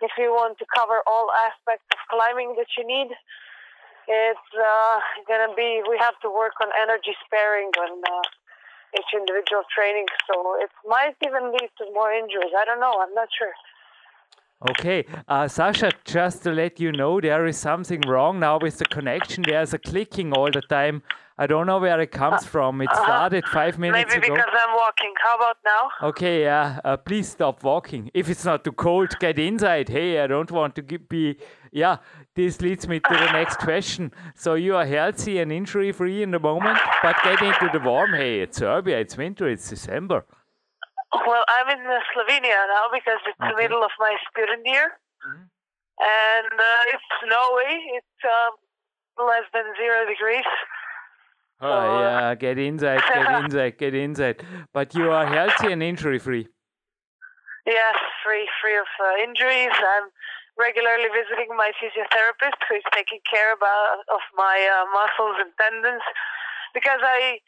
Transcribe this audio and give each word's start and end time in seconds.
if 0.00 0.12
you 0.16 0.32
want 0.32 0.56
to 0.58 0.66
cover 0.72 1.04
all 1.06 1.28
aspects 1.44 1.84
of 1.92 2.00
climbing 2.08 2.56
that 2.56 2.72
you 2.76 2.86
need, 2.88 3.12
it's 4.08 4.50
uh, 4.56 4.96
gonna 5.28 5.54
be. 5.54 5.82
We 5.88 5.98
have 6.00 6.18
to 6.24 6.30
work 6.32 6.56
on 6.60 6.68
energy 6.80 7.12
sparing 7.24 7.70
and 7.76 8.00
uh, 8.00 8.24
each 8.98 9.10
individual 9.14 9.62
training, 9.74 10.06
so 10.26 10.56
it 10.60 10.70
might 10.86 11.16
even 11.24 11.52
lead 11.52 11.70
to 11.78 11.84
more 11.94 12.12
injuries. 12.12 12.52
I 12.56 12.64
don't 12.64 12.80
know. 12.80 12.94
I'm 13.00 13.14
not 13.14 13.28
sure. 13.36 13.52
Okay, 14.70 15.06
uh, 15.26 15.48
Sasha, 15.48 15.90
just 16.04 16.42
to 16.42 16.50
let 16.50 16.78
you 16.78 16.92
know, 16.92 17.18
there 17.18 17.46
is 17.46 17.56
something 17.56 18.02
wrong 18.06 18.40
now 18.40 18.58
with 18.58 18.76
the 18.76 18.84
connection. 18.84 19.42
There's 19.42 19.72
a 19.72 19.78
clicking 19.78 20.34
all 20.34 20.50
the 20.50 20.60
time. 20.60 21.02
I 21.38 21.46
don't 21.46 21.66
know 21.66 21.78
where 21.78 21.98
it 22.02 22.12
comes 22.12 22.42
uh, 22.42 22.46
from. 22.46 22.82
It 22.82 22.90
uh, 22.92 23.02
started 23.02 23.46
five 23.46 23.78
minutes 23.78 24.12
maybe 24.12 24.26
ago. 24.26 24.34
Maybe 24.34 24.42
because 24.44 24.60
I'm 24.62 24.74
walking. 24.76 25.14
How 25.24 25.36
about 25.36 25.56
now? 25.64 26.08
Okay, 26.08 26.42
yeah. 26.42 26.80
Uh, 26.84 26.98
please 26.98 27.30
stop 27.30 27.64
walking. 27.64 28.10
If 28.12 28.28
it's 28.28 28.44
not 28.44 28.62
too 28.62 28.72
cold, 28.72 29.18
get 29.18 29.38
inside. 29.38 29.88
Hey, 29.88 30.20
I 30.20 30.26
don't 30.26 30.50
want 30.50 30.74
to 30.74 30.82
be. 30.82 31.38
Yeah, 31.72 31.96
this 32.36 32.60
leads 32.60 32.86
me 32.86 33.00
to 33.00 33.12
the 33.12 33.32
next 33.32 33.58
question. 33.58 34.12
So 34.34 34.54
you 34.54 34.76
are 34.76 34.86
healthy 34.86 35.38
and 35.38 35.50
injury 35.50 35.92
free 35.92 36.22
in 36.22 36.30
the 36.30 36.38
moment, 36.38 36.78
but 37.02 37.16
get 37.24 37.42
into 37.42 37.68
the 37.72 37.80
warm. 37.80 38.14
Hey, 38.14 38.40
it's 38.40 38.58
Serbia. 38.58 39.00
It's 39.00 39.16
winter. 39.16 39.48
It's 39.48 39.68
December. 39.68 40.24
Well, 41.12 41.44
I'm 41.48 41.68
in 41.68 41.84
Slovenia 42.14 42.60
now 42.70 42.86
because 42.92 43.18
it's 43.26 43.40
okay. 43.40 43.50
the 43.50 43.56
middle 43.62 43.82
of 43.82 43.90
my 43.98 44.16
student 44.30 44.62
year, 44.64 44.92
mm-hmm. 45.26 45.42
and 45.42 46.52
uh, 46.54 46.92
it's 46.94 47.02
snowy. 47.18 47.74
It's 47.98 48.20
um, 48.24 49.26
less 49.26 49.44
than 49.52 49.64
zero 49.76 50.06
degrees. 50.06 50.46
Oh 51.60 51.68
so, 51.68 52.00
yeah, 52.00 52.34
get 52.36 52.58
inside, 52.58 53.00
get 53.12 53.44
inside, 53.44 53.78
get 53.78 53.94
inside. 53.94 54.44
But 54.72 54.94
you 54.94 55.10
are 55.10 55.26
healthy 55.26 55.72
and 55.72 55.82
injury 55.82 56.20
free. 56.20 56.46
Yes, 57.66 57.96
free, 58.24 58.48
free 58.62 58.78
of 58.78 58.88
uh, 58.98 59.22
injuries. 59.22 59.74
I'm 59.74 60.08
regularly 60.60 61.08
visiting 61.08 61.56
my 61.56 61.72
physiotherapist, 61.80 62.60
who 62.68 62.76
is 62.76 62.86
taking 62.92 63.24
care 63.24 63.56
about 63.56 64.04
of 64.12 64.20
my 64.36 64.60
uh, 64.68 64.84
muscles 64.92 65.40
and 65.40 65.50
tendons, 65.56 66.04
because 66.76 67.00
I 67.00 67.40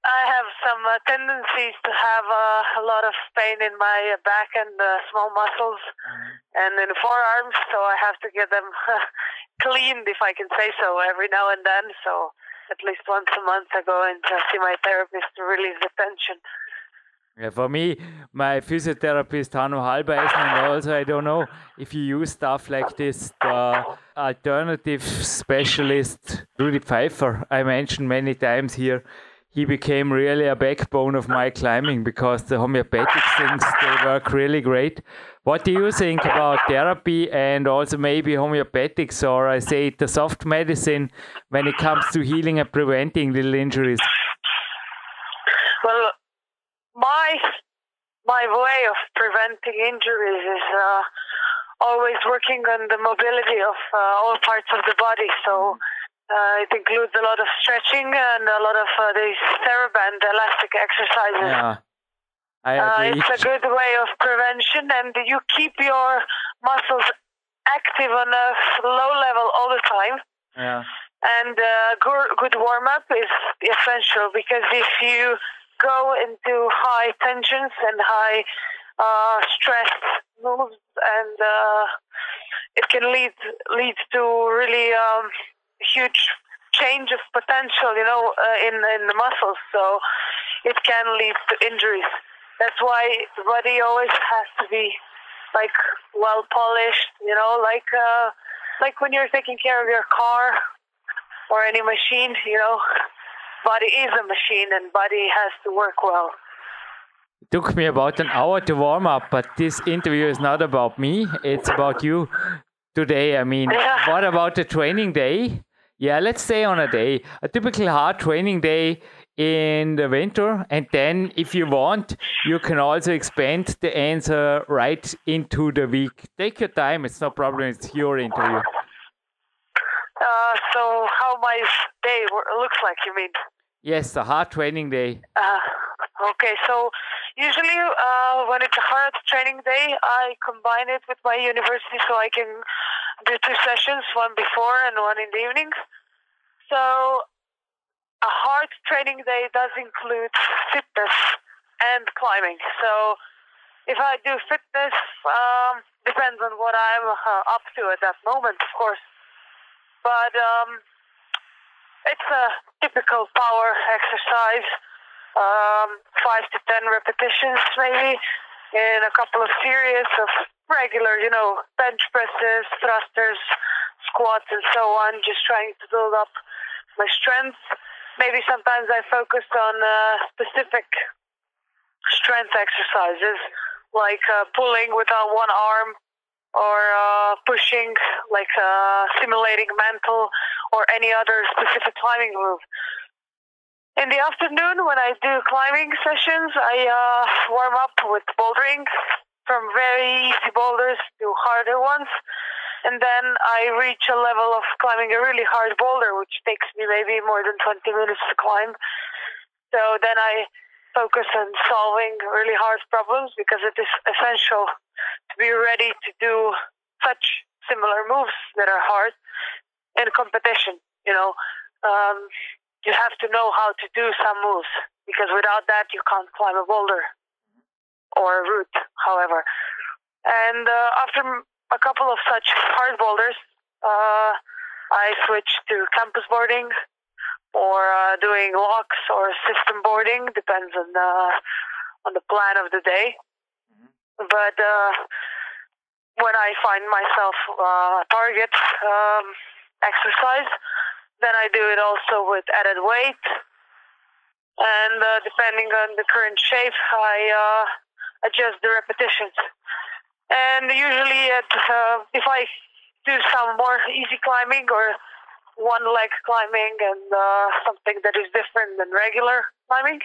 I 0.00 0.20
have 0.32 0.48
some 0.64 0.80
uh, 0.88 0.96
tendencies 1.04 1.76
to 1.84 1.92
have 1.92 2.24
uh, 2.24 2.80
a 2.80 2.84
lot 2.88 3.04
of 3.04 3.12
pain 3.36 3.60
in 3.60 3.76
my 3.76 4.16
back 4.24 4.48
and 4.56 4.72
uh, 4.80 4.96
small 5.12 5.28
muscles 5.36 5.76
mm-hmm. 5.76 6.56
and 6.56 6.72
in 6.80 6.90
forearms, 6.96 7.56
so 7.68 7.84
I 7.84 8.00
have 8.00 8.16
to 8.24 8.32
get 8.32 8.48
them 8.48 8.64
cleaned, 9.64 10.08
if 10.08 10.24
I 10.24 10.32
can 10.32 10.48
say 10.56 10.72
so, 10.80 11.04
every 11.04 11.28
now 11.28 11.52
and 11.52 11.60
then. 11.68 11.92
So 12.00 12.32
at 12.72 12.80
least 12.80 13.04
once 13.12 13.28
a 13.36 13.44
month, 13.44 13.68
I 13.76 13.84
go 13.84 14.00
and 14.00 14.24
see 14.48 14.56
my 14.56 14.80
therapist 14.80 15.36
to 15.36 15.44
release 15.44 15.76
the 15.84 15.92
tension. 16.00 16.40
Yeah, 17.38 17.50
for 17.50 17.68
me, 17.68 17.96
my 18.32 18.60
physiotherapist 18.60 19.52
Hanno 19.54 19.80
Halbeisen, 19.80 20.36
and 20.36 20.66
also 20.66 20.96
I 20.96 21.04
don't 21.04 21.24
know 21.24 21.46
if 21.78 21.94
you 21.94 22.02
use 22.02 22.32
stuff 22.32 22.68
like 22.68 22.96
this. 22.96 23.32
The 23.40 23.96
alternative 24.16 25.02
specialist 25.02 26.44
Rudy 26.58 26.80
Pfeiffer, 26.80 27.46
I 27.50 27.62
mentioned 27.62 28.08
many 28.08 28.34
times 28.34 28.74
here 28.74 29.04
he 29.52 29.64
became 29.64 30.12
really 30.12 30.46
a 30.46 30.54
backbone 30.54 31.16
of 31.16 31.28
my 31.28 31.50
climbing 31.50 32.04
because 32.04 32.44
the 32.44 32.56
homeopathic 32.56 33.22
things 33.36 33.62
they 33.80 34.06
work 34.06 34.32
really 34.32 34.60
great. 34.60 35.02
What 35.42 35.64
do 35.64 35.72
you 35.72 35.90
think 35.90 36.24
about 36.24 36.60
therapy 36.68 37.28
and 37.32 37.66
also 37.66 37.96
maybe 37.96 38.34
homeopathics 38.34 39.28
or 39.28 39.48
I 39.48 39.58
say 39.58 39.90
the 39.90 40.06
soft 40.06 40.46
medicine 40.46 41.10
when 41.48 41.66
it 41.66 41.76
comes 41.78 42.04
to 42.12 42.20
healing 42.20 42.60
and 42.60 42.70
preventing 42.70 43.32
little 43.32 43.54
injuries? 43.54 43.98
My 47.00 47.28
my 48.28 48.44
way 48.44 48.78
of 48.92 48.98
preventing 49.16 49.76
injuries 49.88 50.44
is 50.44 50.66
uh, 50.76 51.02
always 51.80 52.20
working 52.28 52.60
on 52.68 52.86
the 52.92 53.00
mobility 53.00 53.58
of 53.64 53.78
uh, 53.92 54.22
all 54.22 54.36
parts 54.44 54.68
of 54.76 54.84
the 54.84 54.94
body. 55.00 55.28
So 55.44 55.80
uh, 56.28 56.62
it 56.62 56.70
includes 56.76 57.12
a 57.16 57.24
lot 57.24 57.40
of 57.40 57.48
stretching 57.64 58.06
and 58.12 58.42
a 58.44 58.60
lot 58.62 58.76
of 58.76 58.90
uh, 59.00 59.12
these 59.16 59.40
TheraBand 59.64 60.20
elastic 60.20 60.72
exercises. 60.76 61.50
Yeah, 61.56 61.76
I 62.68 62.72
Uh, 62.78 63.02
it's 63.16 63.30
a 63.32 63.40
good 63.40 63.64
way 63.64 63.90
of 64.04 64.08
prevention, 64.20 64.92
and 64.92 65.16
you 65.24 65.40
keep 65.56 65.72
your 65.80 66.22
muscles 66.62 67.08
active 67.66 68.12
on 68.12 68.28
a 68.28 68.46
low 68.84 69.12
level 69.26 69.46
all 69.56 69.70
the 69.72 69.82
time. 69.88 70.16
yeah. 70.56 70.84
And 71.20 71.52
uh, 71.52 71.90
good, 72.00 72.28
good 72.38 72.56
warm 72.56 72.86
up 72.88 73.04
is 73.12 73.28
essential 73.60 74.30
because 74.32 74.64
if 74.72 74.88
you 75.02 75.36
go 75.82 76.14
into 76.20 76.68
high 76.72 77.12
tensions 77.22 77.72
and 77.88 77.98
high 78.00 78.44
uh, 79.00 79.40
stress 79.56 79.90
moves, 80.42 80.76
and 80.76 81.36
uh, 81.40 81.84
it 82.76 82.88
can 82.88 83.12
lead 83.12 83.32
lead 83.74 83.96
to 84.12 84.22
really 84.52 84.92
um, 84.92 85.28
huge 85.80 86.28
change 86.72 87.10
of 87.12 87.20
potential, 87.32 87.96
you 87.96 88.04
know, 88.04 88.32
uh, 88.36 88.68
in 88.68 88.74
in 89.00 89.06
the 89.08 89.16
muscles. 89.16 89.58
So 89.72 89.98
it 90.64 90.76
can 90.84 91.06
lead 91.18 91.34
to 91.48 91.54
injuries. 91.66 92.10
That's 92.60 92.80
why 92.80 93.24
the 93.36 93.44
body 93.44 93.80
always 93.80 94.12
has 94.12 94.48
to 94.60 94.68
be 94.70 94.92
like 95.54 95.72
well 96.14 96.44
polished, 96.52 97.10
you 97.24 97.34
know, 97.34 97.60
like 97.62 97.88
uh, 97.96 98.30
like 98.80 99.00
when 99.00 99.12
you're 99.12 99.28
taking 99.28 99.56
care 99.62 99.82
of 99.82 99.88
your 99.88 100.04
car 100.12 100.52
or 101.50 101.64
any 101.64 101.82
machine, 101.82 102.36
you 102.46 102.58
know, 102.58 102.78
body 103.64 103.86
is 103.86 104.10
a 104.12 104.26
machine 104.26 104.68
and 104.72 104.92
body 104.92 105.28
has 105.34 105.52
to 105.64 105.74
work 105.76 106.02
well. 106.02 106.30
It 107.42 107.50
took 107.50 107.74
me 107.74 107.86
about 107.86 108.20
an 108.20 108.28
hour 108.28 108.60
to 108.62 108.74
warm 108.74 109.06
up, 109.06 109.24
but 109.30 109.46
this 109.56 109.80
interview 109.86 110.26
is 110.26 110.38
not 110.38 110.62
about 110.62 110.98
me. 110.98 111.26
It's 111.42 111.68
about 111.68 112.02
you 112.04 112.28
today. 112.94 113.36
I 113.38 113.44
mean, 113.44 113.70
Yeah. 113.72 114.10
what 114.10 114.24
about 114.24 114.54
the 114.54 114.64
training 114.64 115.12
day? 115.12 115.62
Yeah, 115.98 116.18
let's 116.18 116.40
say 116.42 116.64
on 116.64 116.78
a 116.80 116.90
day, 116.90 117.22
a 117.42 117.48
typical 117.48 117.86
hard 117.88 118.18
training 118.18 118.62
day 118.62 119.00
in 119.36 119.96
the 119.96 120.08
winter. 120.08 120.64
And 120.70 120.86
then, 120.92 121.30
if 121.36 121.54
you 121.54 121.66
want, 121.66 122.16
you 122.46 122.58
can 122.58 122.78
also 122.78 123.12
expand 123.12 123.76
the 123.80 123.94
answer 123.96 124.64
right 124.68 125.14
into 125.26 125.72
the 125.72 125.86
week. 125.86 126.24
Take 126.38 126.60
your 126.60 126.70
time, 126.70 127.04
it's 127.04 127.20
no 127.20 127.30
problem. 127.30 127.68
It's 127.68 127.94
your 127.94 128.18
interview. 128.18 128.60
Uh, 130.20 130.54
so 130.72 131.06
how 131.18 131.38
my 131.40 131.62
day 132.02 132.26
looks 132.58 132.78
like, 132.82 132.96
you 133.06 133.14
mean? 133.14 133.30
Yes, 133.82 134.16
a 134.16 134.24
hard 134.24 134.50
training 134.50 134.90
day. 134.90 135.20
Uh, 135.36 135.60
okay, 136.30 136.54
so 136.66 136.90
usually 137.36 137.76
uh, 137.80 138.44
when 138.44 138.60
it's 138.60 138.76
a 138.76 138.84
hard 138.84 139.14
training 139.26 139.60
day, 139.64 139.96
I 140.02 140.36
combine 140.44 140.88
it 140.88 141.02
with 141.08 141.18
my 141.24 141.36
university 141.36 141.96
so 142.06 142.14
I 142.14 142.28
can 142.28 142.48
do 143.24 143.36
two 143.40 143.56
sessions, 143.64 144.04
one 144.14 144.32
before 144.36 144.76
and 144.84 144.96
one 145.00 145.16
in 145.16 145.28
the 145.32 145.40
evening. 145.48 145.70
So 146.68 146.76
a 148.20 148.32
hard 148.44 148.68
training 148.84 149.24
day 149.24 149.48
does 149.52 149.72
include 149.80 150.30
fitness 150.72 151.16
and 151.96 152.04
climbing. 152.20 152.60
So 152.84 153.16
if 153.88 153.96
I 153.96 154.20
do 154.20 154.36
fitness, 154.44 154.94
um, 155.24 155.80
depends 156.04 156.40
on 156.44 156.52
what 156.60 156.76
I'm 156.76 157.16
uh, 157.16 157.54
up 157.56 157.64
to 157.80 157.88
at 157.96 158.04
that 158.04 158.20
moment, 158.28 158.60
of 158.60 158.72
course. 158.76 159.00
But 160.04 160.36
um, 160.36 160.84
it's 162.08 162.28
a 162.32 162.44
typical 162.80 163.28
power 163.36 163.68
exercise, 163.92 164.68
um, 165.36 166.00
five 166.24 166.44
to 166.54 166.58
ten 166.64 166.88
repetitions 166.88 167.60
maybe, 167.76 168.16
in 168.72 169.00
a 169.04 169.12
couple 169.12 169.42
of 169.42 169.50
series 169.60 170.08
of 170.20 170.30
regular, 170.70 171.18
you 171.18 171.30
know, 171.30 171.60
bench 171.76 172.00
presses, 172.14 172.64
thrusters, 172.78 173.40
squats, 174.06 174.46
and 174.50 174.62
so 174.72 174.86
on. 175.06 175.18
Just 175.26 175.42
trying 175.44 175.74
to 175.82 175.86
build 175.90 176.14
up 176.14 176.30
my 176.96 177.06
strength. 177.10 177.58
Maybe 178.18 178.40
sometimes 178.46 178.88
I 178.88 179.02
focus 179.10 179.44
on 179.52 179.74
uh, 179.80 180.14
specific 180.32 180.86
strength 182.14 182.54
exercises, 182.54 183.38
like 183.92 184.22
uh, 184.28 184.48
pulling 184.54 184.94
without 184.96 185.34
one 185.34 185.50
arm 185.50 185.96
or 186.54 186.78
uh, 186.92 187.36
pushing, 187.46 187.94
like 188.32 188.50
uh, 188.58 189.04
simulating 189.20 189.70
mental 189.76 190.28
or 190.72 190.86
any 190.94 191.12
other 191.12 191.46
specific 191.54 191.94
climbing 191.98 192.34
move. 192.34 192.60
In 193.98 194.08
the 194.08 194.18
afternoon, 194.22 194.86
when 194.86 194.98
I 194.98 195.12
do 195.20 195.42
climbing 195.46 195.90
sessions, 196.00 196.54
I 196.56 196.88
uh, 196.88 197.22
warm 197.52 197.74
up 197.74 197.94
with 198.08 198.24
bouldering 198.38 198.86
from 199.46 199.66
very 199.74 200.30
easy 200.30 200.50
boulders 200.54 200.98
to 201.20 201.26
harder 201.36 201.78
ones. 201.82 202.08
And 202.86 202.96
then 202.96 203.24
I 203.44 203.76
reach 203.76 204.08
a 204.08 204.16
level 204.16 204.56
of 204.56 204.64
climbing 204.80 205.12
a 205.12 205.20
really 205.20 205.44
hard 205.44 205.76
boulder, 205.76 206.16
which 206.16 206.32
takes 206.48 206.64
me 206.78 206.88
maybe 206.88 207.20
more 207.26 207.44
than 207.44 207.60
20 207.60 207.82
minutes 207.92 208.24
to 208.30 208.34
climb. 208.40 208.72
So 209.68 209.80
then 210.00 210.16
I 210.16 210.48
focus 210.94 211.26
on 211.36 211.48
solving 211.68 212.18
really 212.34 212.56
hard 212.58 212.80
problems 212.90 213.32
because 213.36 213.62
it 213.62 213.76
is 213.78 213.90
essential 214.06 214.66
to 215.30 215.34
be 215.38 215.50
ready 215.50 215.90
to 215.92 216.10
do 216.18 216.52
such 217.04 217.46
similar 217.68 218.06
moves 218.10 218.34
that 218.56 218.66
are 218.66 218.82
hard 218.82 219.14
in 219.98 220.06
competition. 220.14 220.78
You 221.06 221.14
know, 221.14 221.32
um, 221.86 222.26
you 222.84 222.92
have 222.92 223.14
to 223.24 223.28
know 223.30 223.52
how 223.54 223.72
to 223.76 223.86
do 223.94 224.10
some 224.18 224.38
moves 224.42 224.70
because 225.06 225.30
without 225.32 225.66
that 225.68 225.92
you 225.94 226.00
can't 226.06 226.28
climb 226.34 226.56
a 226.56 226.66
boulder 226.66 227.02
or 228.16 228.42
a 228.42 228.44
route, 228.46 228.76
however. 229.06 229.44
And 230.26 230.68
uh, 230.68 231.02
after 231.06 231.22
a 231.72 231.78
couple 231.78 232.10
of 232.10 232.18
such 232.28 232.50
hard 232.76 232.98
boulders, 232.98 233.38
uh, 233.82 234.32
I 234.90 235.14
switched 235.26 235.62
to 235.70 235.86
campus 235.94 236.26
boarding 236.28 236.68
or 237.54 237.80
uh, 237.90 238.16
doing 238.20 238.54
locks 238.54 239.00
or 239.10 239.30
system 239.46 239.82
boarding, 239.82 240.26
depends 240.34 240.72
on 240.76 240.92
the 240.92 241.10
on 242.06 242.12
the 242.14 242.24
plan 242.30 242.56
of 242.56 242.70
the 242.70 242.80
day. 242.84 243.14
But 244.18 244.56
uh, 244.56 244.90
when 246.20 246.36
I 246.36 246.52
find 246.60 246.84
myself 246.88 247.36
uh, 247.56 248.04
a 248.04 248.06
target 248.10 248.52
um, 248.84 249.24
exercise, 249.80 250.50
then 251.20 251.32
I 251.36 251.48
do 251.52 251.60
it 251.72 251.80
also 251.80 252.28
with 252.28 252.44
added 252.52 252.80
weight. 252.80 253.24
And 254.60 255.00
uh, 255.00 255.24
depending 255.24 255.72
on 255.72 255.96
the 255.96 256.04
current 256.12 256.36
shape, 256.36 256.76
I 256.92 257.16
uh, 257.32 258.28
adjust 258.28 258.60
the 258.60 258.68
repetitions. 258.68 259.32
And 260.28 260.68
usually, 260.68 261.32
at, 261.32 261.48
uh, 261.48 262.04
if 262.12 262.24
I 262.28 262.44
do 263.08 263.16
some 263.32 263.56
more 263.56 263.80
easy 263.88 264.20
climbing 264.22 264.68
or 264.68 264.94
one 265.60 265.84
leg 265.84 266.08
climbing 266.24 266.80
and 266.80 267.06
uh, 267.12 267.46
something 267.68 268.00
that 268.02 268.16
is 268.16 268.26
different 268.32 268.80
than 268.80 268.88
regular 268.90 269.44
climbing 269.68 270.00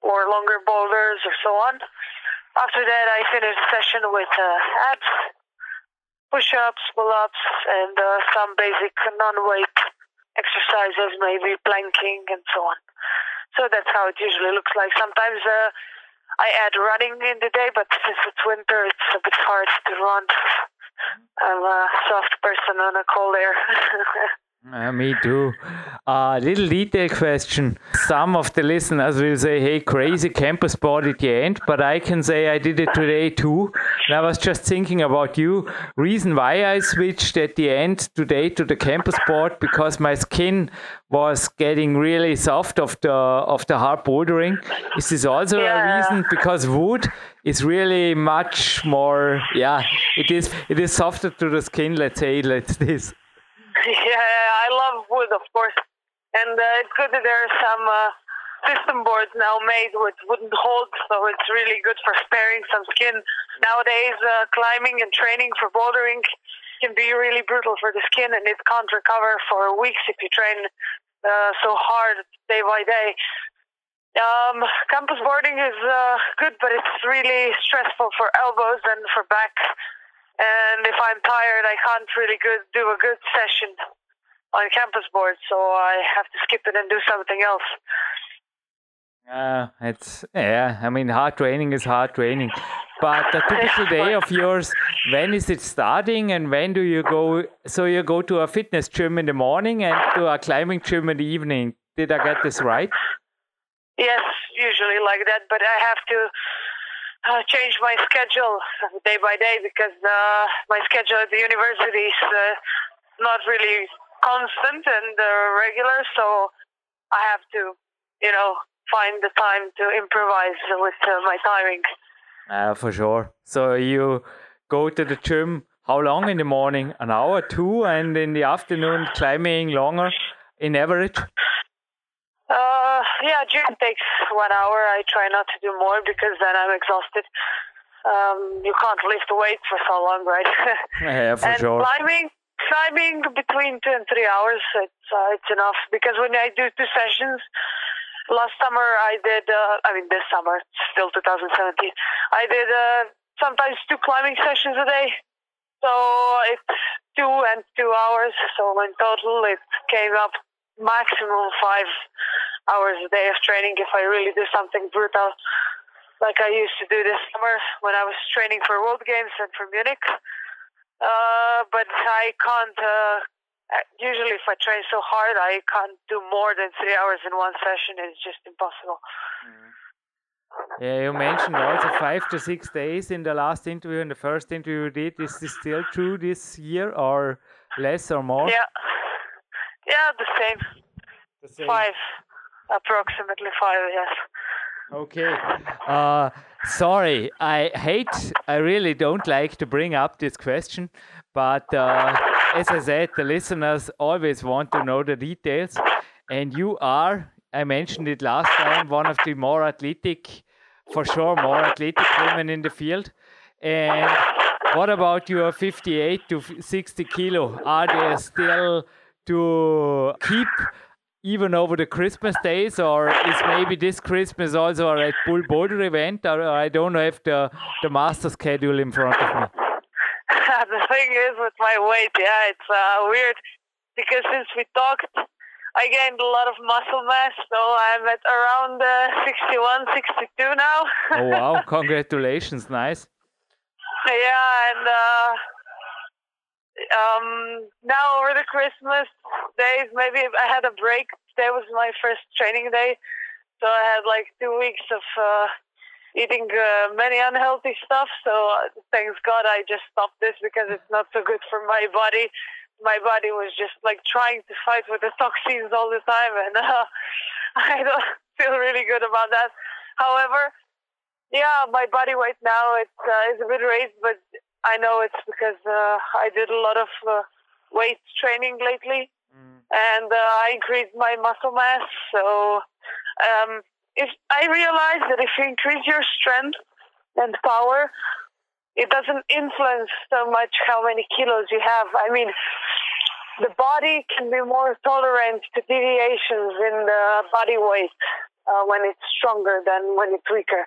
or 0.00 0.30
longer 0.30 0.62
boulders 0.62 1.18
or 1.26 1.34
so 1.42 1.50
on, 1.66 1.82
after 2.54 2.86
that, 2.86 3.06
I 3.10 3.26
finish 3.34 3.58
the 3.58 3.66
session 3.66 4.02
with 4.14 4.30
uh, 4.30 4.94
abs, 4.94 5.10
push 6.30 6.54
ups, 6.54 6.82
pull 6.94 7.10
ups, 7.10 7.42
and 7.66 7.98
uh, 7.98 8.18
some 8.30 8.54
basic 8.54 8.94
non 9.18 9.42
weight 9.50 9.78
exercises, 10.38 11.18
maybe 11.18 11.58
planking 11.66 12.22
and 12.30 12.42
so 12.54 12.62
on. 12.62 12.78
So 13.58 13.66
that's 13.66 13.90
how 13.90 14.06
it 14.06 14.18
usually 14.22 14.54
looks 14.54 14.70
like. 14.78 14.94
Sometimes 14.94 15.42
uh, 15.42 15.74
I 16.38 16.48
add 16.62 16.78
running 16.78 17.18
in 17.26 17.42
the 17.42 17.50
day, 17.50 17.74
but 17.74 17.90
since 18.06 18.18
it's 18.22 18.42
winter, 18.46 18.86
it's 18.86 19.08
a 19.14 19.22
bit 19.22 19.34
hard 19.34 19.66
to 19.66 19.92
run. 19.98 20.24
I'm 21.42 21.58
a 21.58 21.80
soft 22.06 22.38
person 22.38 22.78
on 22.78 22.94
a 22.94 23.02
cold 23.10 23.34
air. 23.34 23.54
Uh, 24.72 24.90
me 24.92 25.14
too. 25.22 25.52
A 26.06 26.40
little 26.42 26.66
detail 26.66 27.08
question. 27.10 27.76
Some 28.06 28.34
of 28.34 28.50
the 28.54 28.62
listeners 28.62 29.20
will 29.20 29.36
say, 29.36 29.60
hey, 29.60 29.80
crazy 29.80 30.30
campus 30.30 30.74
board 30.74 31.06
at 31.06 31.18
the 31.18 31.30
end, 31.30 31.60
but 31.66 31.82
I 31.82 32.00
can 32.00 32.22
say 32.22 32.48
I 32.48 32.56
did 32.56 32.80
it 32.80 32.88
today 32.94 33.28
too. 33.28 33.70
And 34.08 34.16
I 34.16 34.22
was 34.22 34.38
just 34.38 34.62
thinking 34.62 35.02
about 35.02 35.36
you. 35.36 35.70
Reason 35.96 36.34
why 36.34 36.64
I 36.64 36.78
switched 36.78 37.36
at 37.36 37.56
the 37.56 37.68
end 37.68 38.08
today 38.14 38.48
to 38.50 38.64
the 38.64 38.74
campus 38.74 39.16
board 39.26 39.58
because 39.60 40.00
my 40.00 40.14
skin 40.14 40.70
was 41.10 41.46
getting 41.48 41.98
really 41.98 42.34
soft 42.34 42.80
of 42.80 42.98
the 43.02 43.12
of 43.12 43.66
the 43.66 43.76
hard 43.78 44.02
bouldering. 44.04 44.56
Is 44.96 45.10
this 45.10 45.26
also 45.26 45.60
Yeah. 45.60 45.76
a 45.76 45.96
reason? 45.98 46.24
Because 46.30 46.66
wood 46.66 47.06
is 47.44 47.62
really 47.62 48.14
much 48.14 48.82
more 48.86 49.42
yeah, 49.54 49.82
it 50.16 50.30
is 50.30 50.50
it 50.70 50.80
is 50.80 50.90
softer 50.92 51.28
to 51.28 51.50
the 51.50 51.60
skin, 51.60 51.96
let's 51.96 52.18
say 52.18 52.40
let's 52.40 52.76
this. 52.78 53.12
yeah, 53.86 54.30
I 54.64 54.68
love 54.72 55.04
wood, 55.10 55.28
of 55.34 55.40
course, 55.54 55.78
and 56.34 56.58
uh, 56.58 56.82
it's 56.82 56.90
good 56.98 57.14
that 57.14 57.22
there 57.22 57.38
are 57.38 57.54
some 57.62 57.82
uh, 57.86 58.10
system 58.66 59.06
boards 59.06 59.30
now 59.38 59.62
made 59.62 59.94
with 59.94 60.18
wooden 60.26 60.50
holds, 60.50 60.92
so 61.06 61.30
it's 61.30 61.46
really 61.46 61.78
good 61.86 61.96
for 62.02 62.12
sparing 62.26 62.66
some 62.74 62.82
skin. 62.90 63.14
Nowadays, 63.62 64.18
uh, 64.18 64.50
climbing 64.50 64.98
and 64.98 65.14
training 65.14 65.54
for 65.54 65.70
bouldering 65.70 66.20
can 66.82 66.92
be 66.98 67.14
really 67.14 67.46
brutal 67.46 67.78
for 67.78 67.94
the 67.94 68.02
skin, 68.10 68.34
and 68.34 68.44
it 68.50 68.58
can't 68.66 68.90
recover 68.90 69.38
for 69.46 69.78
weeks 69.78 70.02
if 70.10 70.18
you 70.18 70.28
train 70.34 70.66
uh, 71.24 71.50
so 71.62 71.78
hard 71.78 72.26
day 72.50 72.60
by 72.66 72.82
day. 72.82 73.14
Um, 74.14 74.62
campus 74.90 75.18
boarding 75.22 75.58
is 75.58 75.78
uh, 75.82 76.16
good, 76.38 76.54
but 76.62 76.70
it's 76.70 77.02
really 77.02 77.50
stressful 77.66 78.14
for 78.14 78.30
elbows 78.46 78.82
and 78.86 79.02
for 79.10 79.26
back. 79.26 79.54
And 80.38 80.86
if 80.86 80.94
I'm 80.98 81.18
tired, 81.22 81.66
I 81.66 81.74
can't 81.82 82.10
really 82.18 82.38
good, 82.38 82.62
do 82.74 82.90
a 82.90 82.98
good 82.98 83.18
session 83.34 83.74
on 84.54 84.70
campus 84.70 85.04
board, 85.12 85.36
so 85.48 85.56
I 85.56 86.02
have 86.16 86.26
to 86.26 86.38
skip 86.44 86.62
it 86.66 86.74
and 86.76 86.88
do 86.88 87.00
something 87.08 87.40
else. 87.42 87.68
Uh, 89.30 89.68
it's 89.80 90.24
yeah. 90.34 90.78
I 90.82 90.90
mean, 90.90 91.08
hard 91.08 91.36
training 91.36 91.72
is 91.72 91.84
hard 91.84 92.14
training. 92.14 92.50
But 93.00 93.34
a 93.34 93.42
typical 93.48 93.86
day 93.86 94.14
of 94.14 94.30
yours, 94.30 94.72
when 95.10 95.34
is 95.34 95.50
it 95.50 95.60
starting, 95.60 96.30
and 96.32 96.50
when 96.50 96.72
do 96.72 96.80
you 96.80 97.02
go? 97.02 97.44
So 97.66 97.86
you 97.86 98.02
go 98.02 98.22
to 98.22 98.40
a 98.40 98.46
fitness 98.46 98.88
gym 98.88 99.18
in 99.18 99.26
the 99.26 99.32
morning 99.32 99.82
and 99.82 99.96
to 100.14 100.26
a 100.26 100.38
climbing 100.38 100.80
gym 100.80 101.08
in 101.08 101.16
the 101.16 101.24
evening. 101.24 101.74
Did 101.96 102.12
I 102.12 102.22
get 102.22 102.42
this 102.42 102.60
right? 102.60 102.90
Yes, 103.98 104.22
usually 104.58 105.00
like 105.04 105.24
that, 105.26 105.46
but 105.48 105.60
I 105.62 105.76
have 105.84 106.00
to 106.08 106.18
uh, 107.30 107.42
change 107.46 107.78
my 107.80 107.96
schedule 108.04 108.58
day 109.04 109.16
by 109.22 109.36
day 109.36 109.58
because 109.62 109.94
uh, 110.04 110.44
my 110.68 110.80
schedule 110.84 111.16
at 111.16 111.30
the 111.30 111.38
university 111.38 112.10
is 112.10 112.20
uh, 112.22 112.54
not 113.20 113.40
really 113.48 113.86
constant 114.24 114.82
and 114.88 115.14
uh, 115.20 115.28
regular, 115.60 115.98
so 116.16 116.48
I 117.12 117.20
have 117.30 117.44
to, 117.52 117.76
you 118.22 118.32
know, 118.32 118.56
find 118.90 119.22
the 119.22 119.30
time 119.36 119.70
to 119.76 119.84
improvise 119.96 120.60
with 120.80 120.98
uh, 121.04 121.20
my 121.28 121.36
timing. 121.44 121.82
Uh, 122.50 122.74
for 122.74 122.92
sure. 122.92 123.32
So 123.44 123.74
you 123.74 124.22
go 124.68 124.90
to 124.90 125.04
the 125.04 125.16
gym. 125.16 125.64
How 125.86 126.00
long 126.00 126.30
in 126.30 126.38
the 126.38 126.44
morning? 126.44 126.94
An 126.98 127.10
hour, 127.10 127.42
two, 127.42 127.84
and 127.84 128.16
in 128.16 128.32
the 128.32 128.44
afternoon 128.44 129.06
climbing 129.14 129.68
longer, 129.68 130.10
in 130.58 130.76
average. 130.76 131.18
Uh, 132.48 133.02
yeah, 133.22 133.44
gym 133.50 133.76
takes 133.80 134.00
one 134.32 134.52
hour. 134.52 134.78
I 134.96 135.02
try 135.08 135.28
not 135.28 135.46
to 135.52 135.58
do 135.60 135.72
more 135.78 136.00
because 136.04 136.36
then 136.40 136.54
I'm 136.56 136.74
exhausted. 136.76 137.24
Um, 138.04 138.60
you 138.64 138.74
can't 138.80 139.00
lift 139.08 139.28
weight 139.30 139.60
for 139.68 139.78
so 139.88 139.94
long, 140.04 140.24
right? 140.26 140.46
yeah, 141.02 141.36
for 141.36 141.46
and 141.46 141.58
sure. 141.58 141.80
climbing, 141.84 142.28
climbing 142.60 143.22
between 143.34 143.80
two 143.82 143.92
and 143.92 144.06
three 144.06 144.26
hours, 144.26 144.62
it's 144.82 145.06
uh, 145.10 145.34
it's 145.36 145.50
enough 145.50 145.78
because 145.90 146.14
when 146.18 146.34
I 146.34 146.50
do 146.54 146.70
two 146.74 146.88
sessions, 146.94 147.40
last 148.30 148.54
summer 148.62 148.84
I 148.84 149.18
did. 149.22 149.44
Uh, 149.48 149.82
I 149.84 149.94
mean, 149.94 150.06
this 150.10 150.24
summer, 150.30 150.62
still 150.92 151.10
2017. 151.10 151.50
I 152.32 152.44
did 152.46 152.68
uh, 152.70 153.10
sometimes 153.42 153.76
two 153.90 153.98
climbing 154.02 154.36
sessions 154.40 154.78
a 154.78 154.86
day, 154.86 155.08
so 155.82 155.90
it's 156.54 156.78
two 157.18 157.34
and 157.54 157.62
two 157.76 157.90
hours. 157.90 158.34
So 158.56 158.74
in 158.82 158.94
total, 158.98 159.44
it 159.46 159.62
came 159.90 160.14
up 160.14 160.32
maximum 160.78 161.50
five 161.62 161.90
hours 162.70 162.96
a 163.04 163.10
day 163.12 163.28
of 163.28 163.36
training 163.44 163.76
if 163.76 163.90
I 163.92 164.02
really 164.08 164.32
do 164.32 164.46
something 164.50 164.88
brutal, 164.92 165.36
like 166.20 166.40
I 166.40 166.48
used 166.48 166.74
to 166.80 166.86
do 166.88 167.04
this 167.04 167.20
summer 167.32 167.56
when 167.84 167.94
I 167.94 168.04
was 168.08 168.16
training 168.32 168.64
for 168.64 168.80
World 168.80 169.04
Games 169.04 169.32
and 169.36 169.50
for 169.52 169.68
Munich. 169.68 170.00
Uh, 171.00 171.64
but 171.72 171.86
I 171.90 172.32
can't. 172.38 172.78
Uh, 172.78 173.20
usually, 174.00 174.36
if 174.38 174.46
I 174.48 174.54
train 174.60 174.82
so 174.90 175.00
hard, 175.02 175.36
I 175.36 175.60
can't 175.72 175.98
do 176.08 176.20
more 176.30 176.54
than 176.54 176.70
three 176.80 176.94
hours 176.94 177.20
in 177.26 177.36
one 177.36 177.52
session. 177.58 177.98
It's 177.98 178.22
just 178.22 178.38
impossible. 178.46 178.98
Yeah, 180.80 181.02
you 181.02 181.12
mentioned 181.12 181.56
also 181.56 181.88
five 181.98 182.28
to 182.30 182.38
six 182.38 182.70
days 182.70 183.10
in 183.10 183.22
the 183.22 183.34
last 183.34 183.66
interview. 183.66 183.98
In 183.98 184.08
the 184.08 184.14
first 184.14 184.52
interview 184.52 184.84
you 184.84 184.90
did, 184.90 185.14
is 185.18 185.38
this 185.40 185.54
still 185.60 185.82
true 185.92 186.16
this 186.16 186.58
year, 186.58 186.92
or 186.92 187.40
less 187.78 188.10
or 188.10 188.22
more? 188.22 188.48
Yeah. 188.48 188.66
Yeah, 189.86 190.12
the 190.16 190.26
same. 190.38 190.58
The 191.42 191.48
same. 191.48 191.66
Five, 191.66 191.98
approximately 192.70 193.50
five. 193.60 193.80
Yes. 193.92 194.12
Okay. 194.92 195.34
Uh, 195.88 196.30
sorry, 196.64 197.30
I 197.40 197.70
hate, 197.74 198.32
I 198.46 198.56
really 198.56 198.94
don't 198.94 199.26
like 199.26 199.56
to 199.56 199.66
bring 199.66 199.94
up 199.94 200.18
this 200.18 200.36
question, 200.36 200.90
but 201.32 201.72
uh, 201.74 202.16
as 202.54 202.68
I 202.68 202.78
said, 202.80 203.10
the 203.16 203.24
listeners 203.24 203.90
always 203.98 204.44
want 204.44 204.70
to 204.72 204.84
know 204.84 205.02
the 205.02 205.16
details. 205.16 205.76
And 206.30 206.54
you 206.54 206.78
are, 206.78 207.32
I 207.52 207.64
mentioned 207.64 208.08
it 208.08 208.22
last 208.22 208.50
time, 208.56 208.88
one 208.88 209.06
of 209.06 209.16
the 209.24 209.34
more 209.34 209.64
athletic, 209.64 210.42
for 210.92 211.04
sure, 211.04 211.36
more 211.36 211.64
athletic 211.64 212.06
women 212.20 212.50
in 212.50 212.62
the 212.62 212.70
field. 212.70 213.10
And 213.60 214.10
what 214.74 214.90
about 214.90 215.28
your 215.28 215.50
58 215.52 216.28
to 216.28 216.42
60 216.60 217.04
kilo? 217.04 217.60
Are 217.64 217.86
they 217.86 218.16
still 218.16 218.86
to 219.26 220.14
keep 220.20 220.48
even 221.24 221.54
over 221.54 221.74
the 221.74 221.86
Christmas 221.86 222.36
days, 222.42 222.78
or 222.78 223.08
is 223.08 223.36
maybe 223.46 223.76
this 223.76 223.98
Christmas 223.98 224.54
also 224.54 224.88
a 224.88 224.94
Red 224.94 225.14
Bull 225.26 225.42
Boulder 225.48 225.80
event? 225.82 226.26
Or 226.26 226.42
I 226.42 226.68
don't 226.68 226.92
know 226.92 227.06
if 227.06 227.24
the 227.24 227.50
the 227.82 227.88
master 227.88 228.28
schedule 228.28 228.78
in 228.78 228.92
front 228.92 229.20
of 229.20 229.28
me. 229.34 229.46
the 230.70 230.82
thing 230.92 231.08
is 231.26 231.34
with 231.38 231.54
my 231.58 231.76
weight, 231.80 232.12
yeah, 232.18 232.50
it's 232.50 232.68
uh, 232.70 233.08
weird 233.08 233.36
because 233.96 234.22
since 234.30 234.48
we 234.56 234.64
talked, 234.74 235.14
I 235.76 235.88
gained 235.88 236.20
a 236.20 236.30
lot 236.36 236.46
of 236.46 236.54
muscle 236.62 237.04
mass, 237.08 237.32
so 237.50 237.58
I'm 237.88 238.06
at 238.06 238.20
around 238.36 238.82
uh, 238.82 239.24
61, 239.24 239.86
62 239.94 240.54
now. 240.54 240.78
oh 241.12 241.28
wow! 241.28 241.62
Congratulations, 241.66 242.68
nice. 242.68 243.06
Yeah, 244.06 244.70
and 244.76 244.86
uh, 244.86 245.28
um, 246.74 247.68
now 247.84 248.18
over 248.18 248.34
the 248.34 248.46
Christmas 248.46 249.06
days, 249.58 249.90
maybe 249.94 250.26
I 250.26 250.46
had 250.50 250.64
a 250.64 250.74
break. 250.74 251.06
Today 251.34 251.50
was 251.50 251.66
my 251.70 251.90
first 252.02 252.22
training 252.34 252.70
day, 252.70 252.98
so 253.60 253.66
I 253.66 253.82
had 253.94 254.02
like 254.06 254.34
two 254.42 254.54
weeks 254.58 254.82
of 254.90 255.02
uh, 255.14 255.46
eating 256.18 256.46
uh, 256.50 256.94
many 256.94 257.18
unhealthy 257.18 257.74
stuff. 257.84 258.08
So 258.22 258.30
uh, 258.30 258.74
thanks 258.90 259.18
God 259.26 259.46
I 259.46 259.62
just 259.68 259.86
stopped 259.90 260.18
this 260.20 260.34
because 260.42 260.70
it's 260.70 260.90
not 260.90 261.06
so 261.12 261.22
good 261.22 261.42
for 261.50 261.62
my 261.66 261.86
body. 261.94 262.30
My 262.82 262.98
body 263.02 263.30
was 263.30 263.54
just 263.54 263.78
like 263.86 264.02
trying 264.06 264.42
to 264.46 264.54
fight 264.66 264.84
with 264.90 265.00
the 265.02 265.14
toxins 265.18 265.70
all 265.70 265.90
the 265.90 266.02
time, 266.06 266.34
and 266.34 266.54
uh, 266.58 266.84
I 267.56 267.82
don't 267.86 268.08
feel 268.38 268.58
really 268.58 268.82
good 268.82 269.02
about 269.02 269.30
that. 269.30 269.54
However, 269.94 270.50
yeah, 271.30 271.70
my 271.70 271.86
body 271.86 272.14
weight 272.14 272.38
now 272.42 272.74
it's 272.78 272.98
uh, 272.98 273.34
is 273.34 273.38
a 273.42 273.46
bit 273.46 273.62
raised, 273.62 273.94
but 274.02 274.18
I 274.64 274.76
know 274.78 275.00
it's 275.00 275.22
because 275.26 275.60
uh, 275.66 275.98
I 276.16 276.30
did 276.34 276.48
a 276.50 276.60
lot 276.60 276.76
of 276.76 276.88
uh, 277.08 277.22
weight 277.72 278.00
training 278.20 278.58
lately, 278.64 279.10
mm. 279.30 279.58
and 279.70 280.08
uh, 280.10 280.16
I 280.16 280.52
increased 280.54 280.94
my 280.96 281.16
muscle 281.20 281.52
mass. 281.52 281.82
So 282.12 282.60
um, 283.22 283.60
if 283.96 284.08
I 284.32 284.46
realize 284.48 285.02
that 285.10 285.20
if 285.20 285.30
you 285.38 285.44
increase 285.44 285.86
your 285.86 286.02
strength 286.18 286.58
and 287.16 287.36
power, 287.44 287.90
it 288.76 288.90
doesn't 288.90 289.22
influence 289.30 289.90
so 290.10 290.30
much 290.30 290.50
how 290.66 290.82
many 290.82 291.06
kilos 291.14 291.46
you 291.50 291.60
have. 291.62 291.86
I 291.94 292.10
mean, 292.10 292.28
the 293.40 293.50
body 293.58 294.06
can 294.16 294.30
be 294.30 294.42
more 294.42 294.76
tolerant 294.82 295.42
to 295.54 295.60
deviations 295.68 296.54
in 296.58 296.86
the 296.86 297.22
body 297.32 297.58
weight 297.58 297.94
uh, 298.46 298.62
when 298.66 298.82
it's 298.84 299.02
stronger 299.18 299.62
than 299.64 299.96
when 299.96 300.14
it's 300.14 300.26
weaker. 300.32 300.66